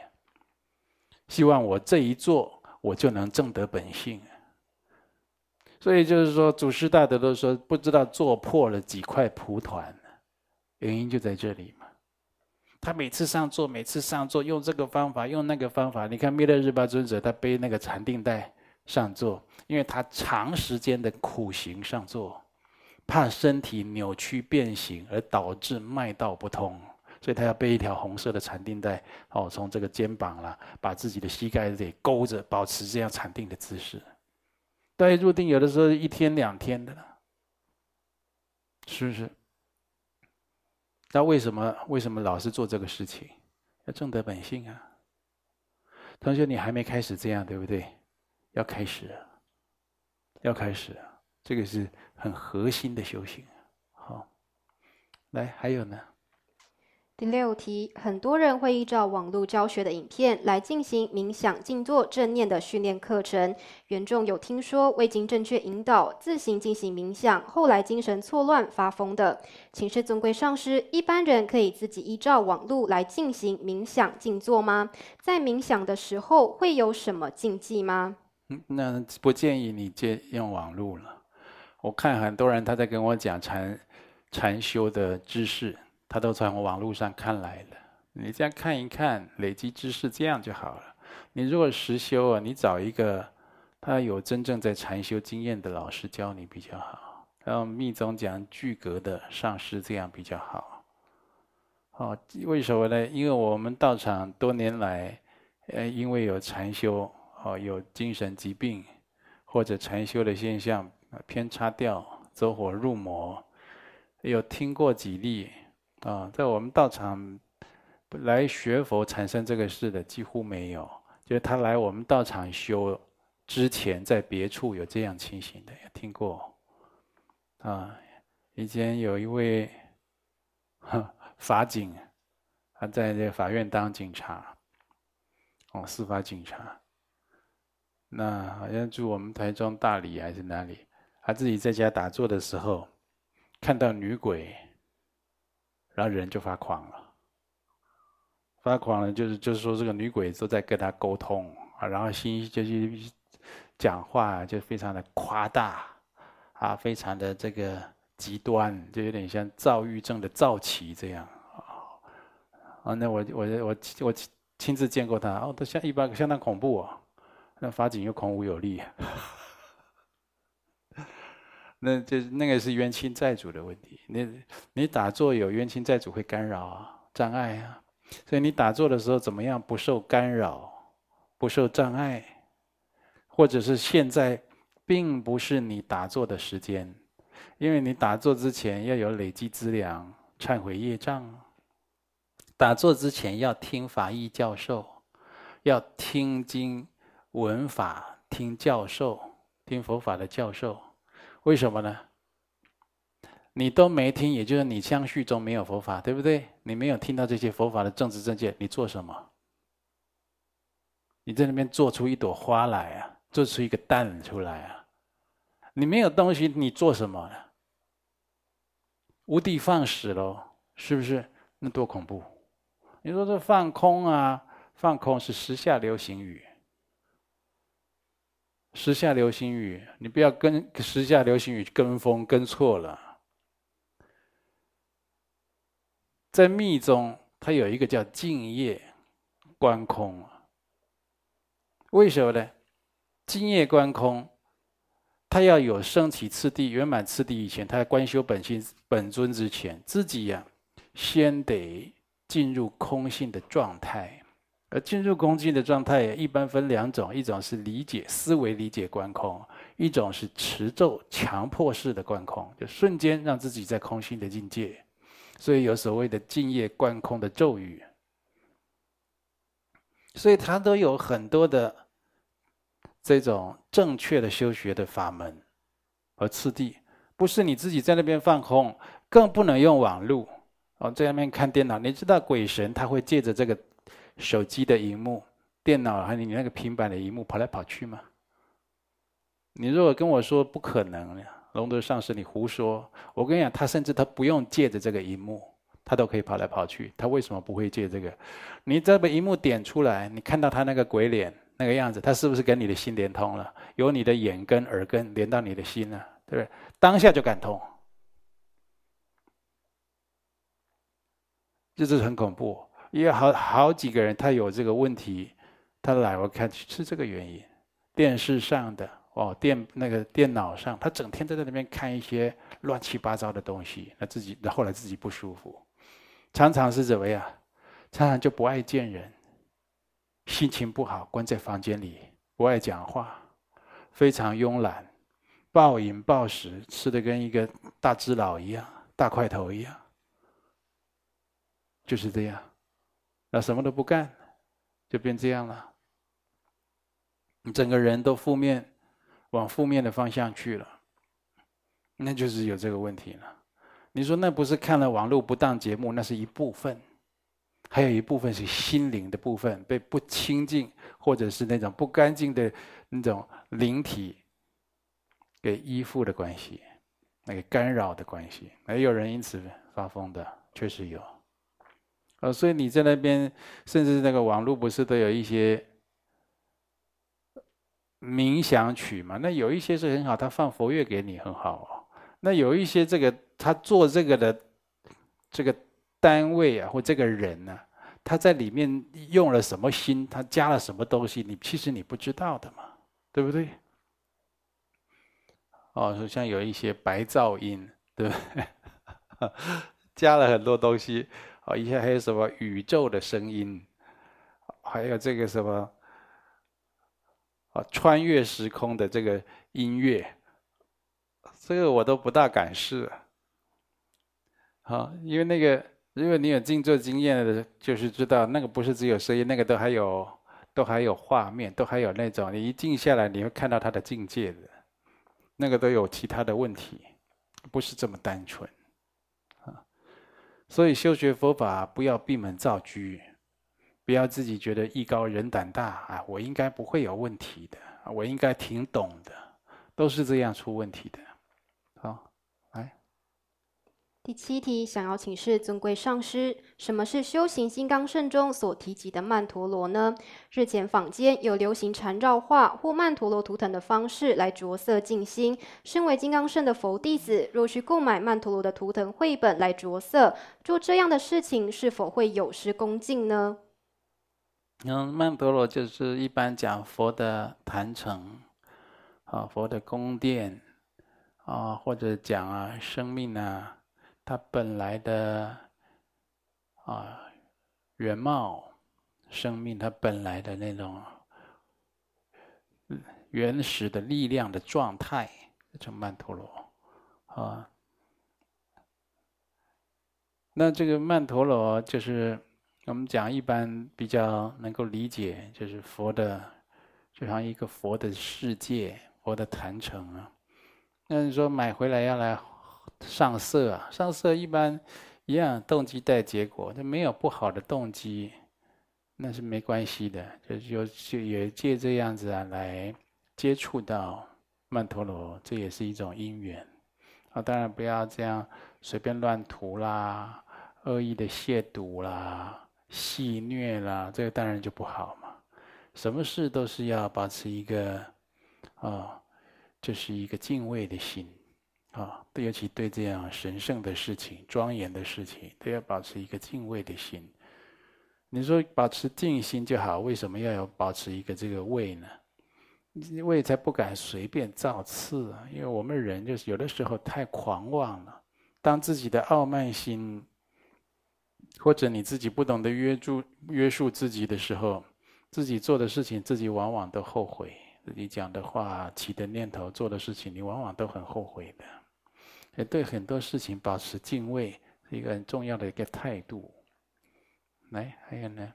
[1.27, 4.21] 希望我这一做我就能证得本性。
[5.81, 9.93] 所以就是说，祖师大德都说，不知道做破了几块蒲团，
[10.79, 11.73] 原因就在这里。
[12.87, 16.07] 他每次上座，每次上座用这个方法，用那个方法。
[16.07, 18.49] 你看弥勒日巴尊者，他背那个禅定带
[18.85, 22.41] 上座，因为他长时间的苦行上座，
[23.05, 26.79] 怕身体扭曲变形而导致脉道不通，
[27.19, 34.01] 所以他要背一条红色的禅定带，哦，从这个肩膀啦，把自己的膝盖给勾着，保持这样禅定的姿势。
[34.95, 37.05] 对，入定有的时候一天两天的了，
[38.87, 39.29] 是不是？
[41.17, 43.27] 那为什么为什么老是做这个事情？
[43.85, 44.91] 要正得本性啊！
[46.19, 47.91] 同学，你还没开始这样，对不对？
[48.51, 49.17] 要开始，
[50.41, 50.95] 要开始，
[51.43, 53.43] 这个是很核心的修行。
[53.93, 54.31] 好，
[55.31, 55.99] 来，还有呢？
[57.19, 63.55] 第六题，很多人会依照网络教学的影片来进行冥想、静坐、正念的训练课程。
[63.87, 69.41] 缘众有听说未经正确引导，自行进行冥想，后来精神错乱发疯的。
[69.73, 74.91] 请示尊贵上师，一般人可以自己依照网络来进行冥想、静坐吗？
[75.19, 78.15] 在冥想的时候会有什么禁忌吗？
[78.67, 81.23] 那不建议你借用网络了。
[81.81, 83.79] 我看很多人他在跟我讲禅
[84.31, 85.75] 禅修的知识。
[86.09, 87.77] 他都从网络上看来的，
[88.13, 90.95] 你这样看一看，累积知识，这样就好了。
[91.33, 93.25] 你如果实修啊，你找一个
[93.81, 97.27] 他有真正在禅修经验的老师教你比较好。
[97.43, 100.83] 然后密宗讲具格的上师，这样比较好。
[101.93, 103.07] 哦，为什么呢？
[103.07, 105.17] 因为我们道场多年来，
[105.67, 107.09] 呃，因为有禅修，
[107.43, 108.83] 哦，有精神疾病，
[109.45, 110.89] 或者禅修的现象
[111.25, 113.41] 偏差掉，走火入魔，
[114.21, 115.49] 有听过几例。
[116.07, 117.37] 啊，在我们道场
[118.11, 120.89] 来学佛产生这个事的几乎没有，
[121.25, 122.97] 就是他来我们道场修
[123.45, 126.57] 之前，在别处有这样情形的，也听过。
[127.57, 127.93] 啊，
[128.53, 129.69] 以前有一位
[131.39, 131.93] 法警，
[132.75, 134.55] 他在这个法院当警察，
[135.73, 136.79] 哦，司法警察。
[138.07, 140.87] 那好像住我们台中大理还是哪里，
[141.21, 142.87] 他自己在家打坐的时候，
[143.59, 144.55] 看到女鬼。
[145.97, 146.95] 然后人就发狂了，
[148.61, 153.11] 发狂了就是就是说这个女鬼都在跟他沟通啊，然后心就是
[153.79, 155.87] 讲话就非常的夸大
[156.53, 157.81] 啊，非常的这个
[158.15, 161.27] 极端，就有点像躁郁症的躁期这样
[162.83, 162.93] 啊。
[162.93, 164.13] 那我我我我
[164.59, 166.89] 亲自见过他哦，都像一般相当恐怖哦。
[167.57, 168.83] 那法警又孔武有力
[171.79, 173.99] 那就那个是冤亲债主的问题。
[174.07, 177.81] 你你打坐有冤亲债主会干扰啊，障碍啊，
[178.25, 180.71] 所以你打坐的时候怎么样不受干扰，
[181.37, 182.25] 不受障碍，
[183.27, 184.41] 或者是现在
[184.85, 186.93] 并不是你打坐的时间，
[187.57, 191.41] 因为你打坐之前要有累积资粮、忏悔业障。
[192.55, 194.83] 打坐之前要听法义教授，
[195.61, 196.87] 要听经
[197.33, 199.21] 闻法，听教授，
[199.63, 200.81] 听佛法的教授。
[201.47, 201.97] 为什么呢？
[203.53, 206.45] 你都没听，也就是你相续中没有佛法，对不对？
[206.63, 209.31] 你没有听到这些佛法的正知正见，你做什么？
[211.23, 214.87] 你在那边做出一朵花来啊，做出一个蛋出来啊！
[215.73, 217.35] 你没有东西，你做什么呢？
[219.27, 220.43] 无的放矢喽，
[220.75, 221.31] 是不是？
[221.59, 222.21] 那多恐怖！
[223.03, 224.43] 你说这放空啊？
[224.75, 226.45] 放空是时下流行语。
[228.77, 233.17] 时下流行语，你不要跟时下流行语跟风跟错了。
[236.31, 238.79] 在密宗，它有一个叫静业
[239.57, 240.23] 观空。
[241.89, 242.47] 为什么呢？
[243.25, 244.29] 净业观空，
[245.27, 250.45] 它要有升起次第、圆满次第以前，它观修本心本尊之前，自己呀、
[250.93, 251.91] 先得
[252.27, 254.21] 进入空性的状态。
[254.79, 259.41] 进入空性的状态，一般分两种：一种是理解思维理解观空，
[259.75, 264.83] 一种是持咒强迫式的观空，就瞬间让自己在空性的境界。
[265.39, 267.83] 所以有所谓的敬业观空的咒语。
[270.15, 271.73] 所以它都有很多的
[273.01, 275.41] 这种正确的修学的法门
[276.15, 276.75] 和次第，
[277.15, 278.75] 不是你自己在那边放空，
[279.07, 280.27] 更不能用网路
[280.79, 281.79] 哦，在那边看电脑。
[281.79, 283.57] 你知道鬼神他会借着这个。
[284.17, 285.23] 手机的荧幕、
[285.63, 288.01] 电脑还有你那个平板的荧幕跑来跑去吗？
[289.53, 292.87] 你如果跟我说不可能，龙德上师你胡说。
[293.15, 295.41] 我跟你讲，他甚至他不用借着这个荧幕，
[295.83, 296.93] 他都可以跑来跑去。
[296.95, 298.15] 他为什么不会借这个？
[298.63, 303.51] 你这个荧幕点出来，你看到他那个鬼脸那个样子，他是不是跟你的心连通了？
[303.77, 306.49] 由你的眼根、耳根连到你的心了，对不对？
[306.79, 307.59] 当下就感通，
[311.75, 312.66] 这是很恐怖。
[312.97, 315.31] 因为好好几个人，他有这个问题，
[315.83, 317.39] 他来我看是这个原因。
[317.93, 325.55] 电视上的哦，电那个电脑上，他整天都在那边看一些乱七八糟的东西，那自己后来自己不舒服，
[326.33, 327.23] 常常是怎么样？
[327.91, 329.13] 常常就不爱见人，
[330.25, 331.99] 心情不好，关在房间里，
[332.35, 333.15] 不爱讲话，
[333.91, 334.83] 非常慵懒，
[335.51, 337.47] 暴饮暴食，吃的跟一个
[337.79, 339.75] 大只佬一样，大块头一样，
[341.85, 342.41] 就是这样。
[343.41, 344.11] 什么都不干，
[344.89, 345.73] 就变这样了。
[347.43, 348.73] 你整个人都负面，
[349.29, 350.67] 往负面的方向去了，
[351.95, 353.35] 那就是有这个问题了。
[353.93, 356.79] 你说那不是看了网络不当节目，那是一部分，
[357.69, 362.51] 还有一部分是心灵的部分被不清净，或者是那种不干净的
[362.89, 364.23] 那种灵体
[365.41, 366.61] 给依附的关系，
[367.23, 369.41] 那个干扰的关系，没有人因此
[369.73, 371.01] 发疯的，确实有。
[372.21, 373.31] 哦，所以你在那边，
[373.65, 375.63] 甚至那个网络不是都有一些
[377.99, 379.17] 冥想曲嘛？
[379.17, 381.69] 那有一些是很好，他放佛乐给你很好哦。
[382.21, 384.39] 那有一些这个他做这个的
[385.29, 385.55] 这个
[385.99, 387.59] 单位啊，或这个人呢，
[388.03, 392.63] 他在里面用了什么心，他加了什么东西，你其实你不知道的嘛，
[393.11, 393.49] 对不对？
[395.73, 399.29] 哦，像有一些白噪音，对不对？
[399.95, 401.07] 加了很多东西。
[401.47, 403.65] 哦，一下还有什么宇宙的声音，
[404.61, 405.71] 还有这个什么
[407.51, 409.21] 啊，穿越时空的这个
[409.53, 410.05] 音乐，
[411.39, 412.91] 这个我都不大敢试。
[414.63, 420.05] 啊，因为那个如果你有静坐经验的，就是知道那个不是只有声音，那个都还有
[420.53, 424.49] 都还有画面，都还有那种你一静下来你会看到他的境界的，
[425.37, 426.81] 那个都有其他的问题，
[427.49, 428.49] 不是这么单纯。
[430.49, 432.79] 所以修学佛法，不要闭门造车，
[433.85, 436.03] 不要自己觉得艺高人胆大啊！
[436.07, 437.57] 我应该不会有问题的，
[437.91, 439.11] 我应该挺懂的，
[439.75, 440.99] 都是这样出问题的。
[441.81, 442.11] 好，
[442.51, 442.73] 来。
[444.07, 449.93] 第七题，想要请示尊贵上师，什么是修行金刚圣中所提及的曼陀罗呢？
[450.31, 455.37] 日前坊间有流行禅绕画或曼陀罗图腾的方式来着色静心。
[455.65, 463.39] 身为金刚圣的佛弟子，若需购买曼陀罗的图腾绘本来着色，做这样的事情是否会有失恭敬呢？
[464.63, 468.21] 嗯，曼陀罗就是一般讲佛的坛城，
[469.03, 470.39] 啊，佛的宫殿，
[471.25, 473.56] 啊，或者讲啊，生命啊，
[474.07, 475.37] 它本来的
[476.63, 476.97] 啊
[477.75, 478.49] 原貌，
[479.09, 480.81] 生命它本来的那种
[483.09, 485.09] 原始的力量的状态，
[485.59, 486.53] 叫曼陀罗
[487.07, 487.49] 啊。
[490.31, 492.17] 那这个曼陀罗就是
[492.63, 496.23] 我们讲一般比较能够理解，就是佛的，
[496.93, 500.09] 就像一个佛的世界，佛的坛城啊。
[500.87, 502.17] 那你说买回来要来
[502.81, 503.67] 上色啊？
[503.71, 504.59] 上色一般
[505.05, 508.11] 一样，动机带结果，那没有不好的动机，
[508.95, 510.05] 那是没关系的。
[510.27, 512.73] 就就就也借这样子啊来
[513.15, 514.07] 接触到
[514.49, 516.45] 曼陀罗，这也是一种因缘
[517.11, 517.21] 啊。
[517.21, 518.25] 当然不要这样
[518.61, 520.23] 随便乱涂啦。
[520.63, 525.15] 恶意的亵渎啦、戏谑啦，这个当然就不好嘛。
[525.75, 527.81] 什么事都是要保持一个，
[528.55, 529.01] 啊、
[529.61, 531.07] 就是一个敬畏的心，
[531.71, 537.07] 啊、哦，尤其对这样神圣的事情、庄严的事情，都要保持一个敬畏的心。
[538.09, 541.87] 你说保持静心就好，为什么要有保持一个这个畏呢？
[543.03, 548.01] 畏才不敢随便造次啊，因为我们人就是有的时候太狂妄了，
[548.41, 550.05] 当自己的傲慢心。
[551.39, 554.63] 或者你自己不懂得约住约束自己的时候，
[555.11, 557.37] 自己做的事情自己往往都后悔，
[557.67, 561.43] 自己讲的话、起的念头、做的事情，你往往都很后悔的。
[562.37, 564.39] 也对很多事情保持敬畏
[564.69, 566.33] 是一个很重要的一个态度。
[567.49, 568.33] 来，还有呢？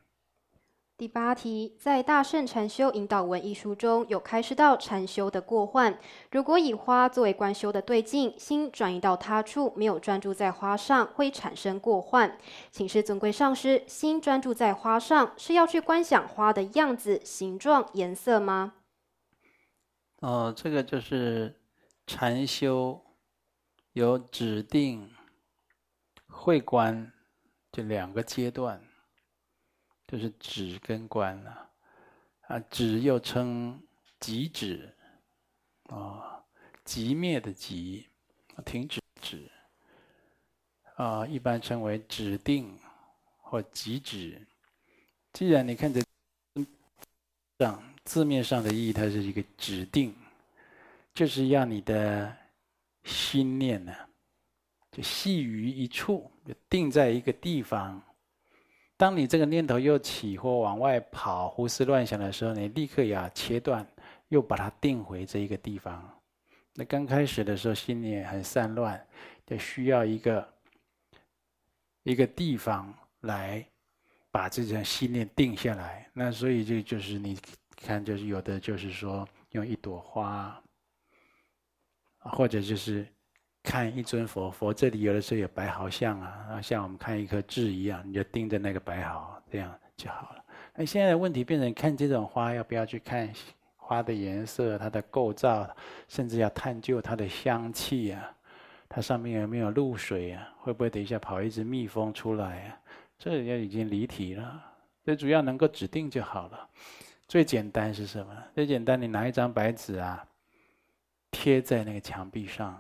[0.99, 5.99] 第八题，在《大圣禅修引导文》一书中有开示到禅修的过患。
[6.30, 12.37] 如果以花作为观修的对境，心转移到他处，没有专注在花上，会产生过患。
[12.70, 18.74] 请示尊贵上师，心专注在花上，是要去观想花的样子、形状、颜色吗？
[20.23, 21.61] 哦，这个就是
[22.07, 23.05] 禅修
[23.93, 25.12] 有止定、
[26.27, 27.12] 会观
[27.70, 28.83] 这两个阶段。
[30.07, 31.70] 就是止跟观了，
[32.43, 33.83] 啊，止又称
[34.20, 34.95] 寂止，
[35.85, 36.45] 啊，
[36.85, 38.11] 即灭的即，
[38.62, 39.51] 停止止，
[40.97, 42.79] 啊，一般称为止定
[43.41, 44.47] 或即止。
[45.33, 46.03] 既然你看着
[47.57, 50.14] 这样字面上的意义，它是一个指定，
[51.14, 52.34] 就是让你的
[53.05, 53.94] 心念呢，
[54.90, 58.00] 就系于一处，就定在一个地方。
[58.96, 63.84] 当你这个念头又起或往外跑、胡思乱想的时候，你立刻要切断，
[64.28, 66.09] 又把它定回这一个地方。
[66.74, 69.05] 那刚开始的时候，心念很散乱，
[69.44, 70.48] 就需要一个
[72.05, 73.64] 一个地方来
[74.30, 76.09] 把这种心念定下来。
[76.12, 77.36] 那所以这就是你
[77.83, 80.62] 看，就是有的就是说用一朵花，
[82.18, 83.07] 或者就是。
[83.64, 90.45] 看一尊佛，佛这里有的时候有白毫像啊，像我们看一颗痣一样，你就盯着那个白毫，这样就好了。
[90.74, 93.33] 那现在的问题变成看这种花，要不要去看
[93.76, 95.64] 花的颜色、它的构造，
[96.09, 98.35] 甚至要探究它的香气啊，
[98.89, 100.53] 它上面有没有露水啊？
[100.59, 102.80] 会不会等一下跑一只蜜蜂出来啊？
[103.16, 104.61] 这也已经离题了。
[105.05, 106.68] 最主要能够指定就好了。
[107.33, 108.30] 最简单是什么？
[108.55, 110.22] 最简单，你拿一张白纸啊，
[111.30, 112.78] 贴在那个墙壁上。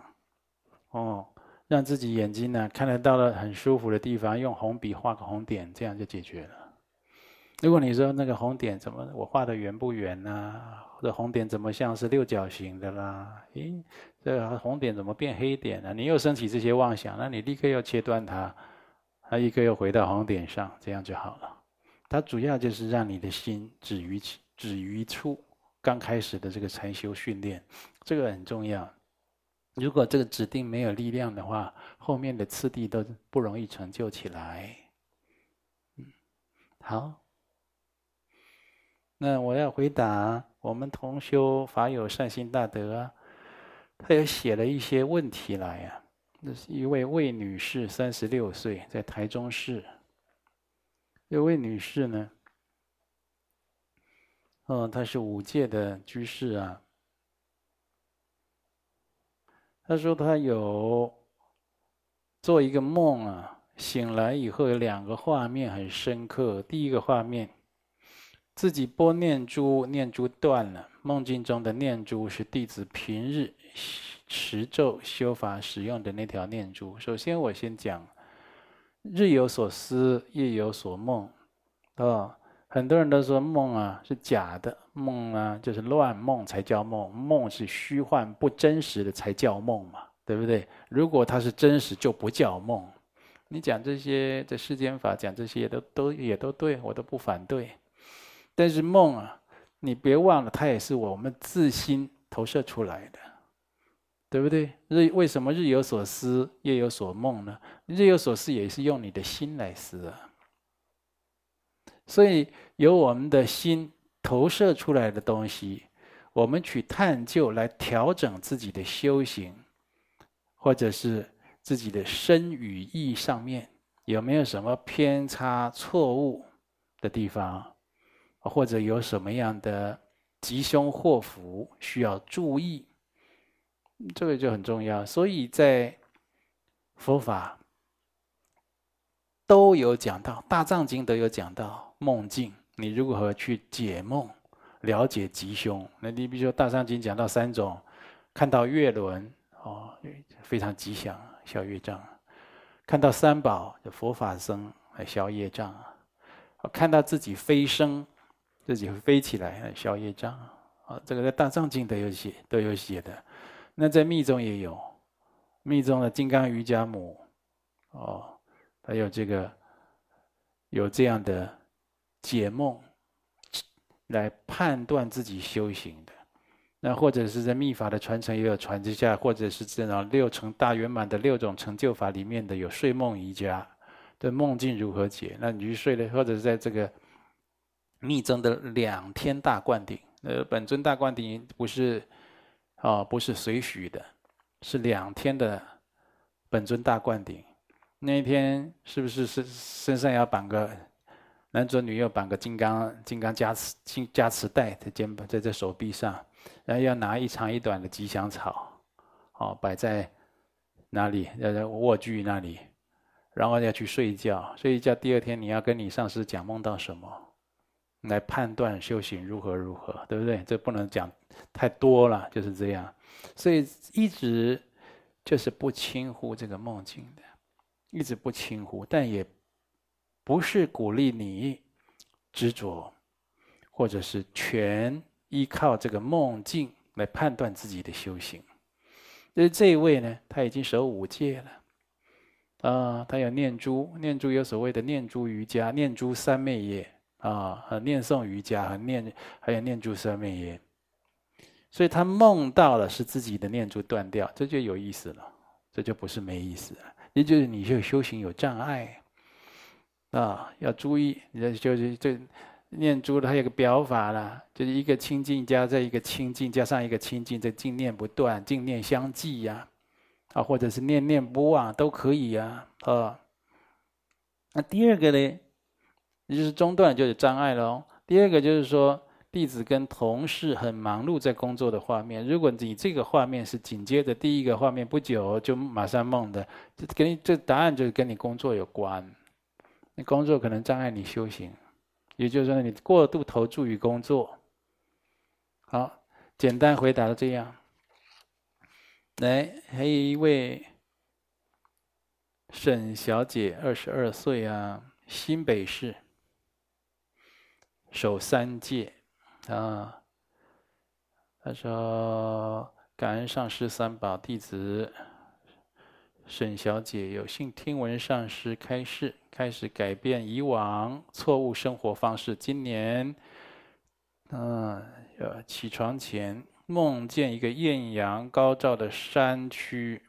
[0.90, 1.26] 哦，
[1.68, 6.54] 让自己眼睛呢看得到了很舒服的地方，用红笔画个红点，这样就解决了。
[7.62, 10.84] 如果你说那个红点怎么我画的圆不圆啊？
[10.96, 13.42] 或者红点怎么像是六角形的啦？
[13.54, 13.82] 诶，
[14.20, 15.94] 这个红点怎么变黑点了？
[15.94, 18.54] 你又升起这些妄想，那你立刻要切断它，
[19.30, 21.56] 它立刻又回到红点上，这样就好了。
[22.12, 24.20] 它主要就是让你的心止于
[24.54, 25.42] 止于初，
[25.80, 27.64] 刚开始的这个禅修训练，
[28.04, 28.86] 这个很重要。
[29.76, 34.76] 如果这个指定没有力量的话，后面的次第都不容易成就起来。
[35.96, 36.04] 嗯，
[36.82, 37.14] 好。
[39.16, 43.10] 那我要回答我们同修法友善心大德，
[43.96, 46.02] 他也写了一些问题来呀。
[46.40, 49.82] 那是一位魏女士，三十六岁，在台中市。
[51.32, 52.30] 这位女士呢，
[54.66, 56.78] 哦，她是五戒的居士啊。
[59.86, 61.10] 他说他有
[62.42, 66.60] 做一个梦啊，醒来以后有两个画面很深刻。
[66.60, 67.48] 第一个画面，
[68.54, 70.86] 自己拨念珠，念珠断了。
[71.00, 73.54] 梦境中的念珠是弟子平日
[74.26, 76.98] 持咒修法使用的那条念珠。
[76.98, 78.06] 首先我先讲，
[79.02, 81.28] 日有所思，夜有所梦，
[81.96, 82.36] 啊，
[82.68, 90.66] 很多人都说梦啊是假的，梦啊就是乱梦才叫梦，梦是虚幻不真实的才叫梦嘛，对不对？
[90.88, 92.86] 如果它是真实，就不叫梦。
[93.48, 97.70] 你讲这些在世间法讲这些都都也都对，我都不反对。
[98.54, 99.40] 但是梦啊，
[99.80, 103.18] 你别忘了，它也是我们自心投射出来的，
[104.32, 104.72] 对不对？
[104.88, 107.58] 日为什么日有所思，夜有所梦呢？
[107.84, 110.32] 日有所思也是用你的心来思啊。
[112.06, 115.82] 所以，由我们的心投射出来的东西，
[116.32, 119.54] 我们去探究，来调整自己的修行，
[120.54, 121.30] 或者是
[121.60, 123.68] 自己的身语意上面
[124.06, 126.42] 有没有什么偏差、错误
[127.02, 127.70] 的地方，
[128.38, 130.00] 或者有什么样的
[130.40, 132.86] 吉凶祸福需要注意，
[134.14, 135.04] 这个就很重要。
[135.04, 135.94] 所以在
[136.96, 137.58] 佛法
[139.46, 141.88] 都有讲到，《大藏经》都有讲到。
[142.02, 144.28] 梦境，你如何去解梦，
[144.80, 145.88] 了解吉凶？
[146.00, 147.80] 那你比如说《大藏经》讲到三种，
[148.34, 149.32] 看到月轮
[149.62, 149.94] 哦，
[150.42, 151.96] 非常吉祥，消业障；
[152.84, 155.72] 看到三宝，就佛法僧来消业障；
[156.72, 158.04] 看到自己飞升，
[158.66, 160.32] 自己会飞起来来消业障。
[160.86, 163.24] 啊，这个在《大藏经》都有写，都有写的。
[163.74, 164.78] 那在密宗也有，
[165.62, 167.18] 密宗的金刚瑜伽母，
[167.90, 168.38] 哦，
[168.82, 169.50] 还有这个
[170.70, 171.58] 有这样的。
[172.22, 172.80] 解梦
[174.06, 176.12] 来判断自己修行的，
[176.78, 183.68] 那或者是在密法的传承也有传之下，或者是这种六成大圆满的六种成就法里面的有睡梦瑜伽
[184.20, 185.36] 的梦境如何解？
[185.40, 186.88] 那你去睡了，或者是在这个
[187.98, 192.00] 密宗的两天大灌顶，呃，本尊大灌顶不是
[192.82, 194.04] 啊、哦，不是随许的，
[194.60, 195.60] 是两天的
[196.48, 197.42] 本尊大灌顶。
[197.98, 200.70] 那一天是不是身身上要绑个？
[201.54, 206.18] 男左女右绑个金刚金刚加持金加持带在肩膀在这手臂上，
[206.64, 208.72] 然后要拿一长一短的吉祥草，
[209.34, 210.10] 哦，摆在
[210.88, 211.28] 哪里？
[211.36, 212.58] 要在卧具那里，
[213.34, 214.50] 然后要去睡觉。
[214.56, 217.31] 睡一觉，第二天你要跟你上司讲梦到什么，
[218.02, 220.44] 来判断修行如何如何，对不对？
[220.46, 221.10] 这不能讲
[221.52, 222.94] 太多了，就是这样。
[223.34, 224.62] 所以一直
[225.24, 227.22] 就是不轻忽这个梦境的，
[227.90, 229.26] 一直不轻忽，但也。
[230.24, 231.60] 不是鼓励你
[232.32, 232.94] 执着，
[233.72, 238.40] 或者是全依靠这个梦境来判断自己的修行。
[239.34, 250.60] 就是这一位呢，他已经守五戒了，啊，他有念珠，念珠有所谓的念珠瑜伽、念珠三昧耶啊，和念诵瑜伽和念还有念珠三昧耶。
[251.70, 255.26] 所以他梦到了是自己的念珠断掉，这就有意思了，
[255.72, 256.80] 这就不是没意思了，
[257.14, 259.00] 也就是你就修行有障碍。
[260.10, 262.18] 啊，要注意，你就是这
[262.68, 269.66] 念珠的，还有个表法啦，就是一个清净加在一个清净，加上一个清净，这净念不断，净念相继呀，
[270.34, 273.18] 啊，或者是念念不忘都可以呀，啊。
[274.52, 275.38] 那第二个呢，
[276.32, 277.84] 也就是中断就有障碍喽。
[278.06, 278.98] 第二个就是说，
[279.30, 289.14] 弟子跟同事很忙碌在工作的画面，如果你这个画面是紧接着第一个画面，不久就马上梦的，这跟你这答案就是跟你工作有关。
[289.94, 291.52] 你工作可能障碍你修行，
[292.16, 294.38] 也就是说你过度投注于工作。
[295.66, 296.00] 好，
[296.38, 297.54] 简单回答的这样。
[299.18, 300.64] 来，还有一位
[302.48, 305.94] 沈小姐，二十二岁啊，新北市，
[307.92, 308.92] 守三戒
[309.46, 310.00] 啊。
[311.44, 314.92] 他说：“感恩上师三宝弟子。”
[316.24, 322.34] 沈小姐有幸听闻上师开示，开始改变以往错误生活方式。
[322.36, 323.14] 今年，
[324.30, 324.80] 嗯，
[325.46, 330.00] 起床前梦见一个艳阳高照的山区，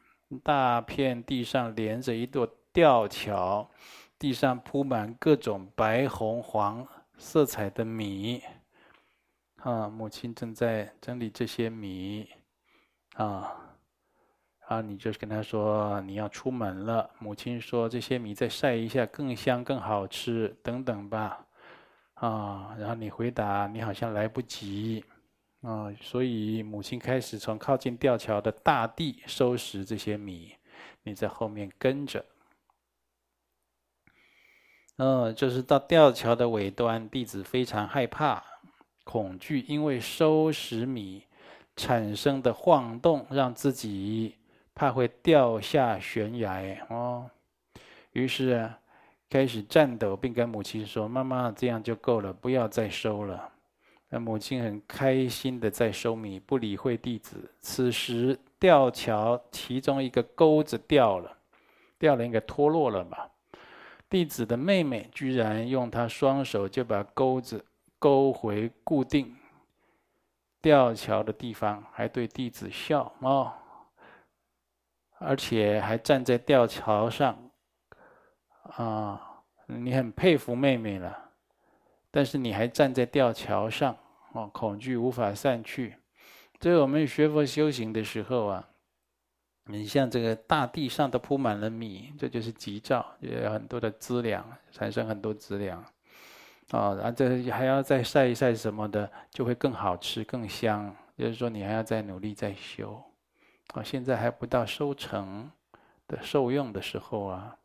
[0.42, 3.68] 大片地上连着一座吊桥，
[4.16, 8.42] 地上铺满各种白、红、黄色彩的米。
[9.56, 12.28] 啊，母亲正在整理这些米，
[13.14, 13.60] 啊。
[14.66, 17.10] 啊，你就跟他说你要出门了。
[17.18, 21.46] 母亲说这些米再晒一下更香更好吃，等等吧。
[22.14, 25.04] 啊，然后你回答你好像来不及。
[25.60, 30.54] 啊，所以母亲开始从靠近吊桥的大地收拾这些米，
[31.02, 32.24] 你在后面跟着。
[34.96, 38.42] 嗯，就是到吊桥的尾端，弟子非常害怕、
[39.04, 41.24] 恐惧，因为收拾米
[41.76, 44.36] 产生的晃动，让自己。
[44.76, 47.30] 怕会掉下悬崖哦，
[48.10, 48.68] 于是
[49.30, 53.52] 开始颤抖，并跟母亲说：“妈妈，这样就够了，不要再收了。”
[54.10, 57.48] 那母亲很开心的在收米，不理会弟子。
[57.60, 61.30] 此时吊桥其中一个钩子掉了，
[61.96, 63.18] 掉了应该脱落了嘛。
[64.14, 67.64] 弟子的妹妹居然用她双手就把钩子
[67.98, 69.34] 勾回固定
[70.62, 73.52] 吊桥的地方，还对弟子笑哦，
[75.18, 77.36] 而且还站在吊桥上。
[78.76, 81.32] 啊，你很佩服妹妹了，
[82.12, 83.96] 但是你还站在吊桥上。
[84.34, 85.96] 哦，恐惧无法散去。
[86.60, 88.68] 所以我们学佛修行的时候啊，
[89.66, 95.78] 你像这个大地上都铺满了米，这就是吉兆，也有很多的资粮，产生很多资粮。
[96.70, 100.94] 啊，然后这还要再晒一晒什么的，就会更好吃、更香。
[101.16, 103.02] 就是说，你还要再努力再修。
[103.74, 105.50] 啊，现在还不到收成
[106.08, 107.56] 的受用的时候啊，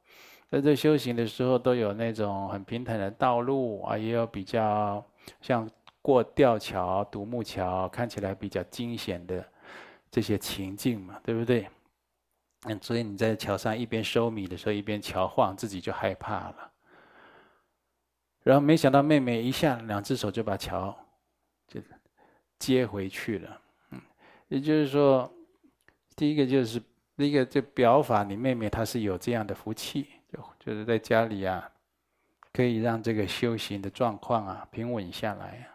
[0.49, 5.03] 在这修行的时候都有那种很平坦的道路啊，也有比较
[5.41, 5.69] 像。
[6.01, 9.45] 过吊桥、独木桥，看起来比较惊险的
[10.09, 11.67] 这些情境嘛，对不对？
[12.63, 16.71] 嗯，所以你在桥上一边收米的时候，一边桥晃，自己就害怕了。
[18.43, 20.97] 然后没想到妹妹一下两只手就把桥
[21.67, 21.79] 就
[22.57, 23.61] 接回去了。
[23.91, 24.01] 嗯，
[24.47, 25.31] 也就是说，
[26.15, 26.81] 第一个就是
[27.15, 31.69] 第一个这表法，你妹妹她是有这样的福气，就就是在家里啊，
[32.51, 35.69] 可以让这个修行的状况啊平稳下来。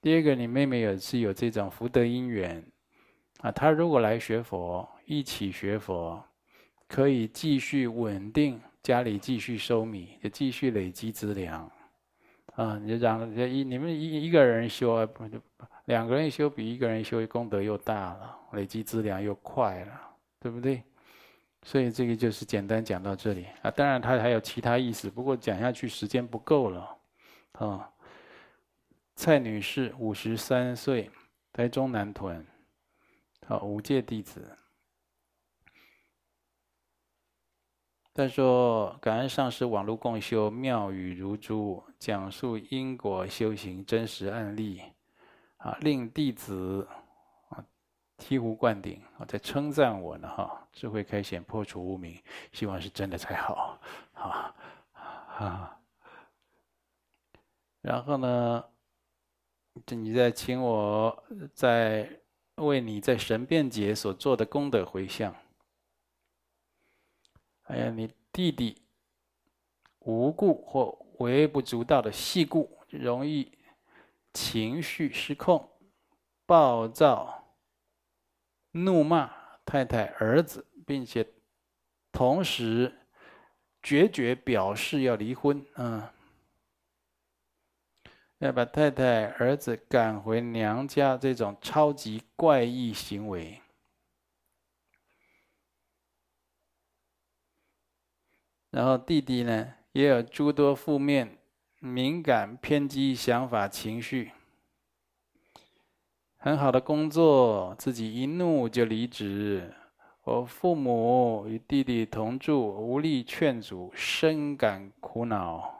[0.00, 2.64] 第二个，你妹妹也是有这种福德因缘，
[3.40, 6.22] 啊，她如果来学佛，一起学佛，
[6.86, 11.70] 可以继续稳定家里，继续收米，也继续累积资粮，
[12.56, 15.40] 啊，你让一你们一一个人修啊，不就，
[15.86, 19.98] 两个人修比一个人修功德又大了，累积资粮又快了，
[20.38, 20.82] 对不对？
[21.62, 26.96] 所以这个就是简单讲到这里啊，当然它还有其他意思，不过讲下去时间不够了，
[27.52, 27.90] 啊。
[29.16, 31.10] 蔡女士，五十三岁，
[31.50, 32.46] 台中南屯，
[33.46, 34.54] 好，五戒弟子。
[38.18, 44.82] 他说：“感恩上师网络共修妙语如珠，讲述因果修行真实案例，
[45.58, 46.84] 啊，令弟子
[47.48, 47.64] 啊
[48.18, 53.78] 醍醐灌顶，啊，在称赞我呢，哈，智慧开显，破除无明，希望是真的才好，
[54.14, 54.52] 啊
[55.36, 55.78] 啊。
[57.80, 58.64] 然后呢？”
[59.86, 62.10] 这你在请我在
[62.56, 65.32] 为你在神变节所做的功德回向。
[67.68, 68.82] 哎呀，你弟弟
[70.00, 73.52] 无故或微不足道的细故，容易
[74.32, 75.68] 情绪失控、
[76.46, 77.56] 暴躁、
[78.70, 79.30] 怒骂
[79.66, 81.26] 太太、儿子，并且
[82.10, 82.94] 同时
[83.82, 86.14] 决绝表示要离婚，啊。
[88.38, 93.60] 要把太太、儿子赶回娘家，这种超级怪异行为，
[98.70, 101.38] 然后弟弟呢，也有诸多负面、
[101.80, 104.32] 敏感、偏激想法、情绪。
[106.36, 109.74] 很好的工作，自己一怒就离职。
[110.22, 115.74] 我父母与弟弟同住，无力劝阻，深感苦恼。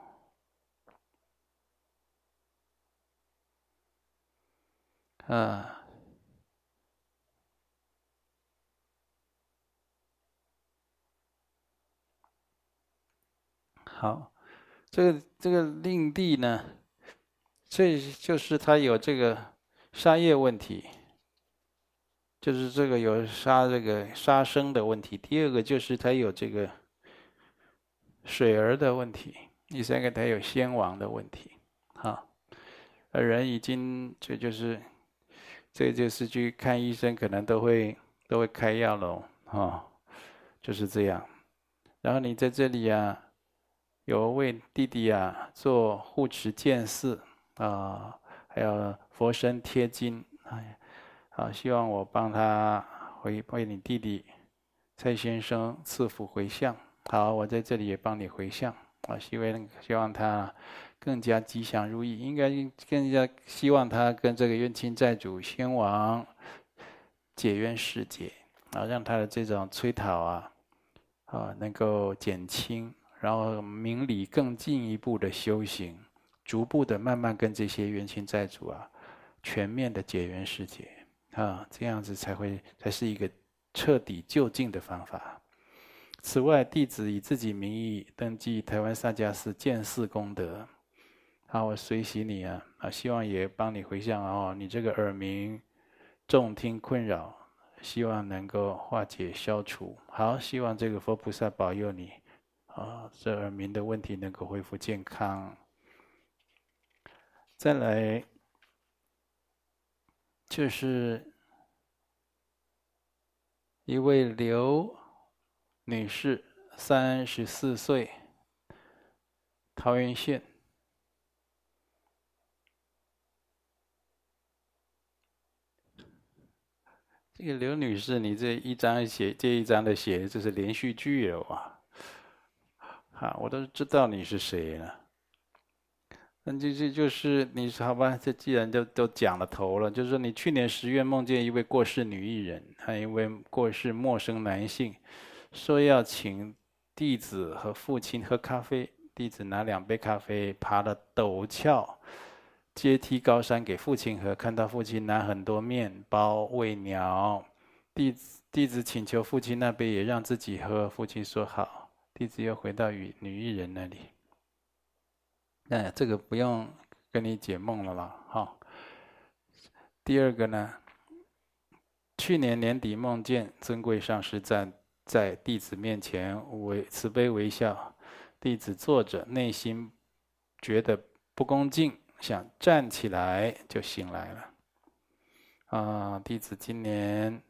[5.26, 5.78] 啊，
[14.01, 14.30] 好，
[14.90, 16.64] 这个这个令弟呢，
[17.68, 19.36] 这就是他有这个
[19.92, 20.84] 杀业问题，
[22.40, 25.18] 就是这个有杀这个杀生的问题。
[25.18, 26.70] 第二个就是他有这个
[28.24, 29.34] 水儿的问题，
[29.66, 31.51] 第三个他有先亡的问题。
[31.94, 32.28] 好，
[33.11, 34.80] 而人已经这就是。
[35.70, 37.96] 这就是去看医生，可能都会
[38.26, 39.86] 都会开药喽，哈，
[40.61, 41.24] 就是这样。
[42.01, 43.28] 然后你在这里啊，
[44.09, 47.22] 有为弟弟啊做护持建寺
[47.56, 50.78] 啊，还有佛身贴金，哎，
[51.28, 52.82] 好，希望我帮他
[53.20, 54.24] 回为你弟弟
[54.96, 56.74] 蔡先生赐福回向。
[57.11, 60.50] 好，我在这里也帮你回向，啊，希望希望他。
[61.00, 62.50] 更加吉祥如意，应该
[62.90, 66.26] 更加希望他跟这个冤亲债主先王
[67.36, 68.32] 解冤释结，
[68.72, 70.52] 啊，让他的这种催讨啊，
[71.26, 75.98] 啊，能够减轻，然后明理更进一步的修行，
[76.44, 78.88] 逐步的慢慢跟这些冤亲债主啊，
[79.42, 80.88] 全面的解冤释结，
[81.32, 83.28] 啊，这样子才会才是一个
[83.74, 85.40] 彻底究竟的方法。
[86.20, 90.66] 此外，弟子以自己名义登记台湾萨迦寺建寺功德。
[91.46, 92.62] 好，我随喜你啊！
[92.78, 94.54] 啊，希望也帮你回向哦。
[94.54, 95.60] 你这个耳鸣、
[96.26, 97.34] 重听困扰，
[97.80, 99.96] 希望能够化解消除。
[100.08, 102.12] 好，希望这个佛菩萨保佑你
[102.68, 105.56] 啊，这耳鸣的问题能够恢复健康。
[107.56, 108.24] 再来，
[110.46, 111.34] 就是
[113.84, 114.96] 一位刘
[115.84, 116.44] 女士，
[116.76, 118.10] 三十四岁，
[119.74, 120.40] 桃园县。
[127.32, 131.40] 这个刘女士，你这一张写这一张的写，这是连续剧哦！
[131.52, 131.78] 啊！
[133.20, 134.94] 啊，我都知道你是谁了。
[136.44, 138.16] 那这这就是你好吧？
[138.16, 144.94] 这既然都都讲了头了，就是说你去年十月梦见一位过世女艺人，还有一位过世陌生男性。
[145.52, 146.54] 说要请
[146.94, 151.98] 弟子和父亲喝咖啡，弟子拿两杯咖啡，爬了陡峭
[152.74, 154.34] 阶梯高山给父亲喝。
[154.34, 157.44] 看到父亲拿很多面包喂鸟，
[157.94, 161.78] 弟子弟子请求父亲那杯也让自己喝，父亲说好。
[162.18, 164.08] 弟子又回到女女艺人那里。
[165.68, 166.68] 哎，这个不用
[167.12, 168.24] 跟你解梦了吧？
[168.28, 168.56] 哈。
[170.02, 170.74] 第二个呢，
[172.16, 174.72] 去年年底梦见尊贵上师在。
[175.04, 177.96] 在弟子面前微慈悲微笑，
[178.38, 179.90] 弟子坐着，内心
[180.60, 181.02] 觉得
[181.34, 184.50] 不恭敬，想站起来就醒来了。
[185.68, 187.42] 啊，弟子今年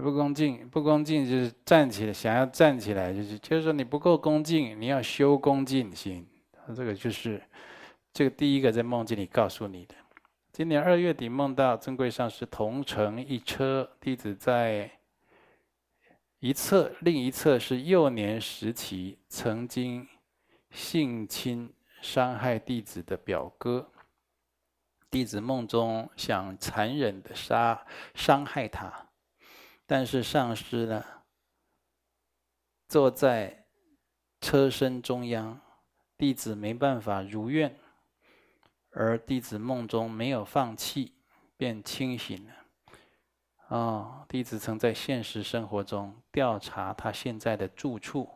[0.00, 6.26] 不恭敬，不恭敬就是站起来，想要站起来就是就是说你不够恭敬，你要修恭敬心。
[6.74, 7.42] 这个就是
[8.12, 9.94] 这个第一个在梦境里告诉你的。
[10.52, 14.90] 今年二月底梦到尊贵上师同乘一车，弟子在。
[16.42, 20.08] 一侧，另一侧是幼年时期曾经
[20.70, 21.70] 性侵
[22.00, 23.86] 伤害弟子的表哥。
[25.10, 27.84] 弟子梦中想残忍的杀
[28.14, 28.90] 伤害他，
[29.90, 31.04] 但是上师呢，
[32.86, 33.66] 坐在
[34.40, 35.60] 车身中央，
[36.16, 37.76] 弟子没办法如愿，
[38.92, 41.14] 而弟子梦中没有放弃，
[41.56, 42.54] 便清醒了。
[43.66, 48.28] 哦，弟子曾在现实生活中调查他现在的住处。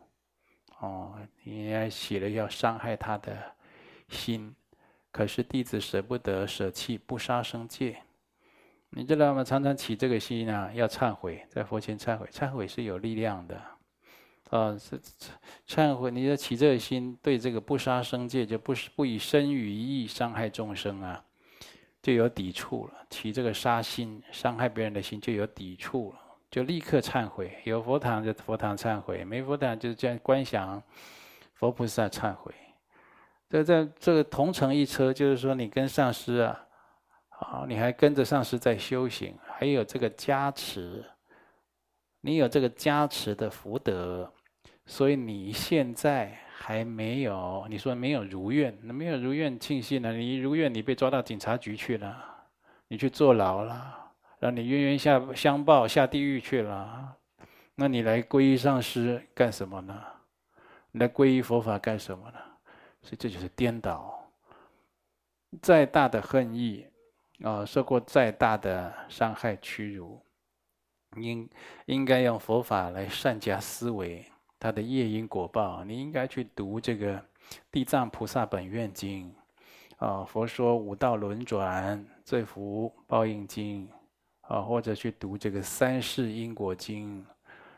[0.79, 3.55] 哦，你还起了要伤害他的
[4.09, 4.53] 心，
[5.09, 8.03] 可是弟子舍不得舍弃不杀生戒。
[8.97, 9.43] 你知道吗？
[9.43, 13.61] 常常起这个心啊，要忏悔，在佛前忏悔，忏悔是有力量的。
[14.51, 14.97] 啊，是
[15.67, 21.21] 忏悔，你要起这个心，对这个不杀生戒，就不不以身与意伤害众生啊。
[22.01, 26.19] 就有抵触了，起这个杀心、伤害别人的心就有抵触了，
[26.49, 27.51] 就立刻忏悔。
[27.65, 30.81] 有佛堂就佛堂忏悔，没佛堂就是这样观想
[31.55, 32.53] 佛菩萨忏悔。
[33.49, 36.64] 这在这个同乘一车，就是说你跟上师啊，
[37.39, 41.03] 啊，你还跟着上师在修行，还有这个加持，
[42.21, 44.31] 你有这个加持的福德，
[44.85, 46.37] 所以你现在。
[46.57, 50.11] 还没有，你说没有如愿，那没有如愿庆幸呢？
[50.13, 52.25] 你如愿，你被抓到警察局去了，
[52.87, 57.15] 你去坐牢了，让你冤冤下相报，下地狱去了。
[57.75, 60.01] 那你来皈依上师干什么呢？
[60.91, 62.39] 你来皈依佛法干什么呢？
[63.03, 64.27] 所以这就是颠倒。
[65.61, 66.87] 再大的恨意
[67.43, 70.21] 啊，受过再大的伤害屈辱，
[71.17, 71.49] 应
[71.85, 74.25] 应该用佛法来善加思维。
[74.57, 77.17] 他的业因果报，你应该去读这个
[77.69, 79.31] 《地藏菩萨本愿经》，
[80.05, 83.87] 啊，佛说五道轮转罪福报应经，
[84.41, 87.21] 啊，或者去读这个《三世因果经》、《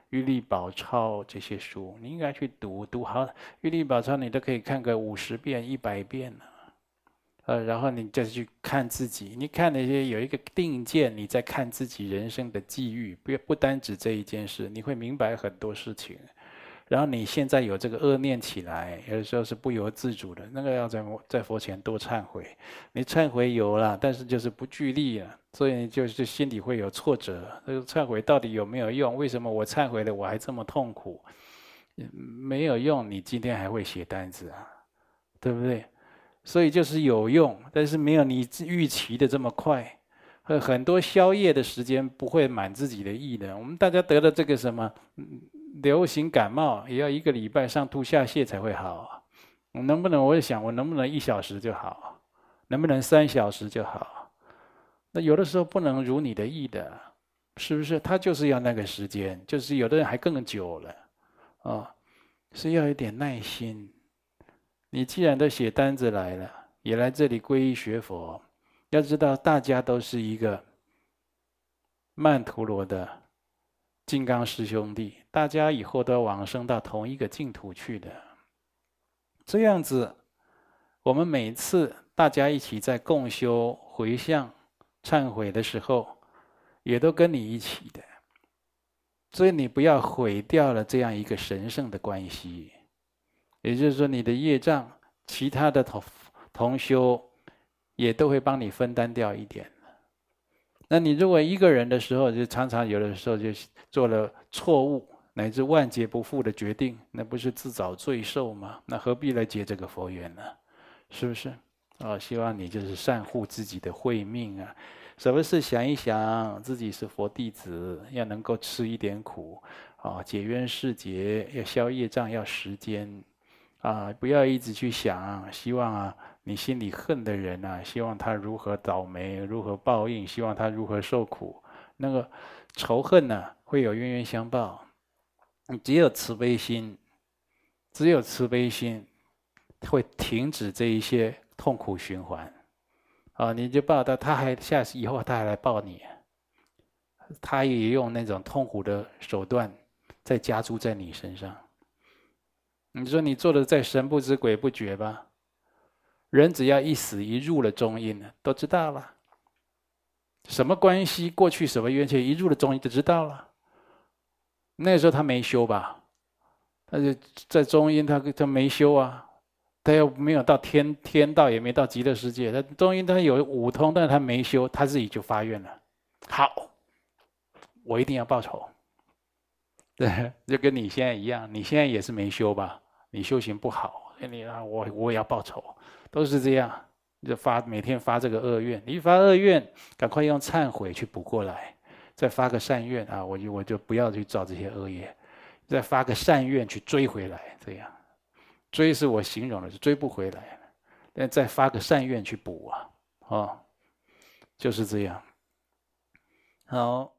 [0.09, 3.25] 玉历宝钞》这些书，你应该去读，读好
[3.61, 6.45] 《玉历宝钞》，你都可以看个五十遍、一百遍了，
[7.47, 16.17] 呃，然后你再去看自己，你看那些有一个定见，你在看自己人生的际遇，不不单指这一件事，你会明白很多事情。
[16.89, 22.45] 然后你现在有这个恶念起来，有的时候是不由自主的，那个要在在佛前多忏悔。
[22.91, 27.49] 你忏悔有了，但是就是不具力了，所以就是心里会有挫折。
[27.65, 29.15] 这个忏悔到底有没有用？
[29.15, 31.23] 为什么我忏悔了我还这么痛苦？
[32.49, 34.67] 没有用，你今天还会写单子啊，
[35.39, 35.85] 对不对？
[36.47, 39.99] 所以就是有用，但是没有你预期的这么快。
[40.43, 43.55] 很多消夜的时间不会满自己的意的。
[43.57, 44.89] 我们大家得了这个什么？
[45.83, 49.25] 流行感冒也要一个礼拜上吐下泻才会好，
[49.73, 50.25] 能不能？
[50.25, 52.17] 我也想，我能不能一小时就好？
[52.69, 54.31] 能不能三小时就好？
[55.11, 56.97] 那有的时候不能如你的意的，
[57.57, 57.99] 是不是？
[57.99, 60.95] 他就是要那个时间，就是有的人还更久了。
[61.63, 61.93] 啊，
[62.53, 63.91] 是要有点耐心。
[64.89, 68.41] 你既然都写单子来了，也来这里皈依学佛，
[68.89, 70.63] 要知道大家都是一个
[72.15, 73.23] 曼陀罗的
[74.05, 78.09] 金刚师兄弟，大家以后都要往生到同一个净土去的。
[79.45, 80.15] 这样子，
[81.03, 84.53] 我们每次大家一起在共修、回向、
[85.03, 86.17] 忏悔的时候，
[86.83, 88.01] 也都跟你一起的。
[89.33, 92.71] 所以你不要毁掉了这样一个神圣的关系。
[93.61, 94.89] 也就是说，你的业障，
[95.25, 96.03] 其他的同
[96.53, 97.21] 同修
[97.95, 99.69] 也都会帮你分担掉一点。
[100.87, 103.49] 那你如果一个人的时候，就常常有的时候就
[103.91, 108.79] 做了错误乃至万劫不复的决定，那不是自找罪受吗？
[108.85, 110.41] 那何必来结这个佛缘呢？
[111.09, 111.53] 是不是？
[111.99, 114.75] 哦，希望你就是善护自己的慧命啊！
[115.17, 119.61] 什么事想一想，自己是佛弟子，要能够吃一点苦，
[119.97, 123.23] 啊，解冤释结，要消业障，要时间。
[123.87, 131.63] 啊，不要一直去想，希望啊，你心里恨的人啊，希望他如何倒霉，如何报应，希望他如何受苦。
[131.95, 132.29] 那个
[132.73, 134.83] 仇恨呢、会有冤冤相报。
[135.67, 136.97] 你只有慈悲心，
[137.93, 139.07] 只有慈悲心，
[139.89, 142.53] 会停止这一些痛苦循环。
[143.35, 146.01] 啊，你就报他，他还下次以后他还来报你，
[147.39, 149.73] 他也用那种痛苦的手段
[150.25, 151.55] 再加诸在你身上。
[152.91, 155.27] 你说你做的再神不知鬼不觉吧？
[156.29, 159.13] 人只要一死一入了中阴，都知道了。
[160.49, 161.29] 什么关系？
[161.29, 162.21] 过去什么冤结？
[162.21, 163.47] 一入了中阴就知道了。
[164.75, 166.03] 那时候他没修吧？
[166.85, 167.13] 他就
[167.49, 169.25] 在中阴，他他没修啊，
[169.83, 172.51] 他又没有到天天道，也没到极乐世界。
[172.51, 175.81] 他中阴他有五通，但是他没修，他自己就发愿了。
[176.27, 176.69] 好，
[177.83, 178.67] 我一定要报仇。
[179.99, 182.79] 对，就跟你现在一样，你现在也是没修吧？
[183.09, 185.63] 你修行不好，你啊，我我也要报仇，
[186.11, 186.71] 都是这样，
[187.23, 189.67] 就发每天发这个恶愿，你一发恶愿，
[189.97, 191.75] 赶快用忏悔去补过来，
[192.13, 195.11] 再发个善愿啊，我就我就不要去造这些恶业，
[195.65, 197.91] 再发个善愿去追回来，这样，
[198.71, 200.59] 追是我形容的，是追不回来，
[201.11, 202.89] 但再发个善愿去补啊，
[203.29, 203.59] 哦，
[204.59, 205.19] 就是这样，
[206.67, 207.16] 好。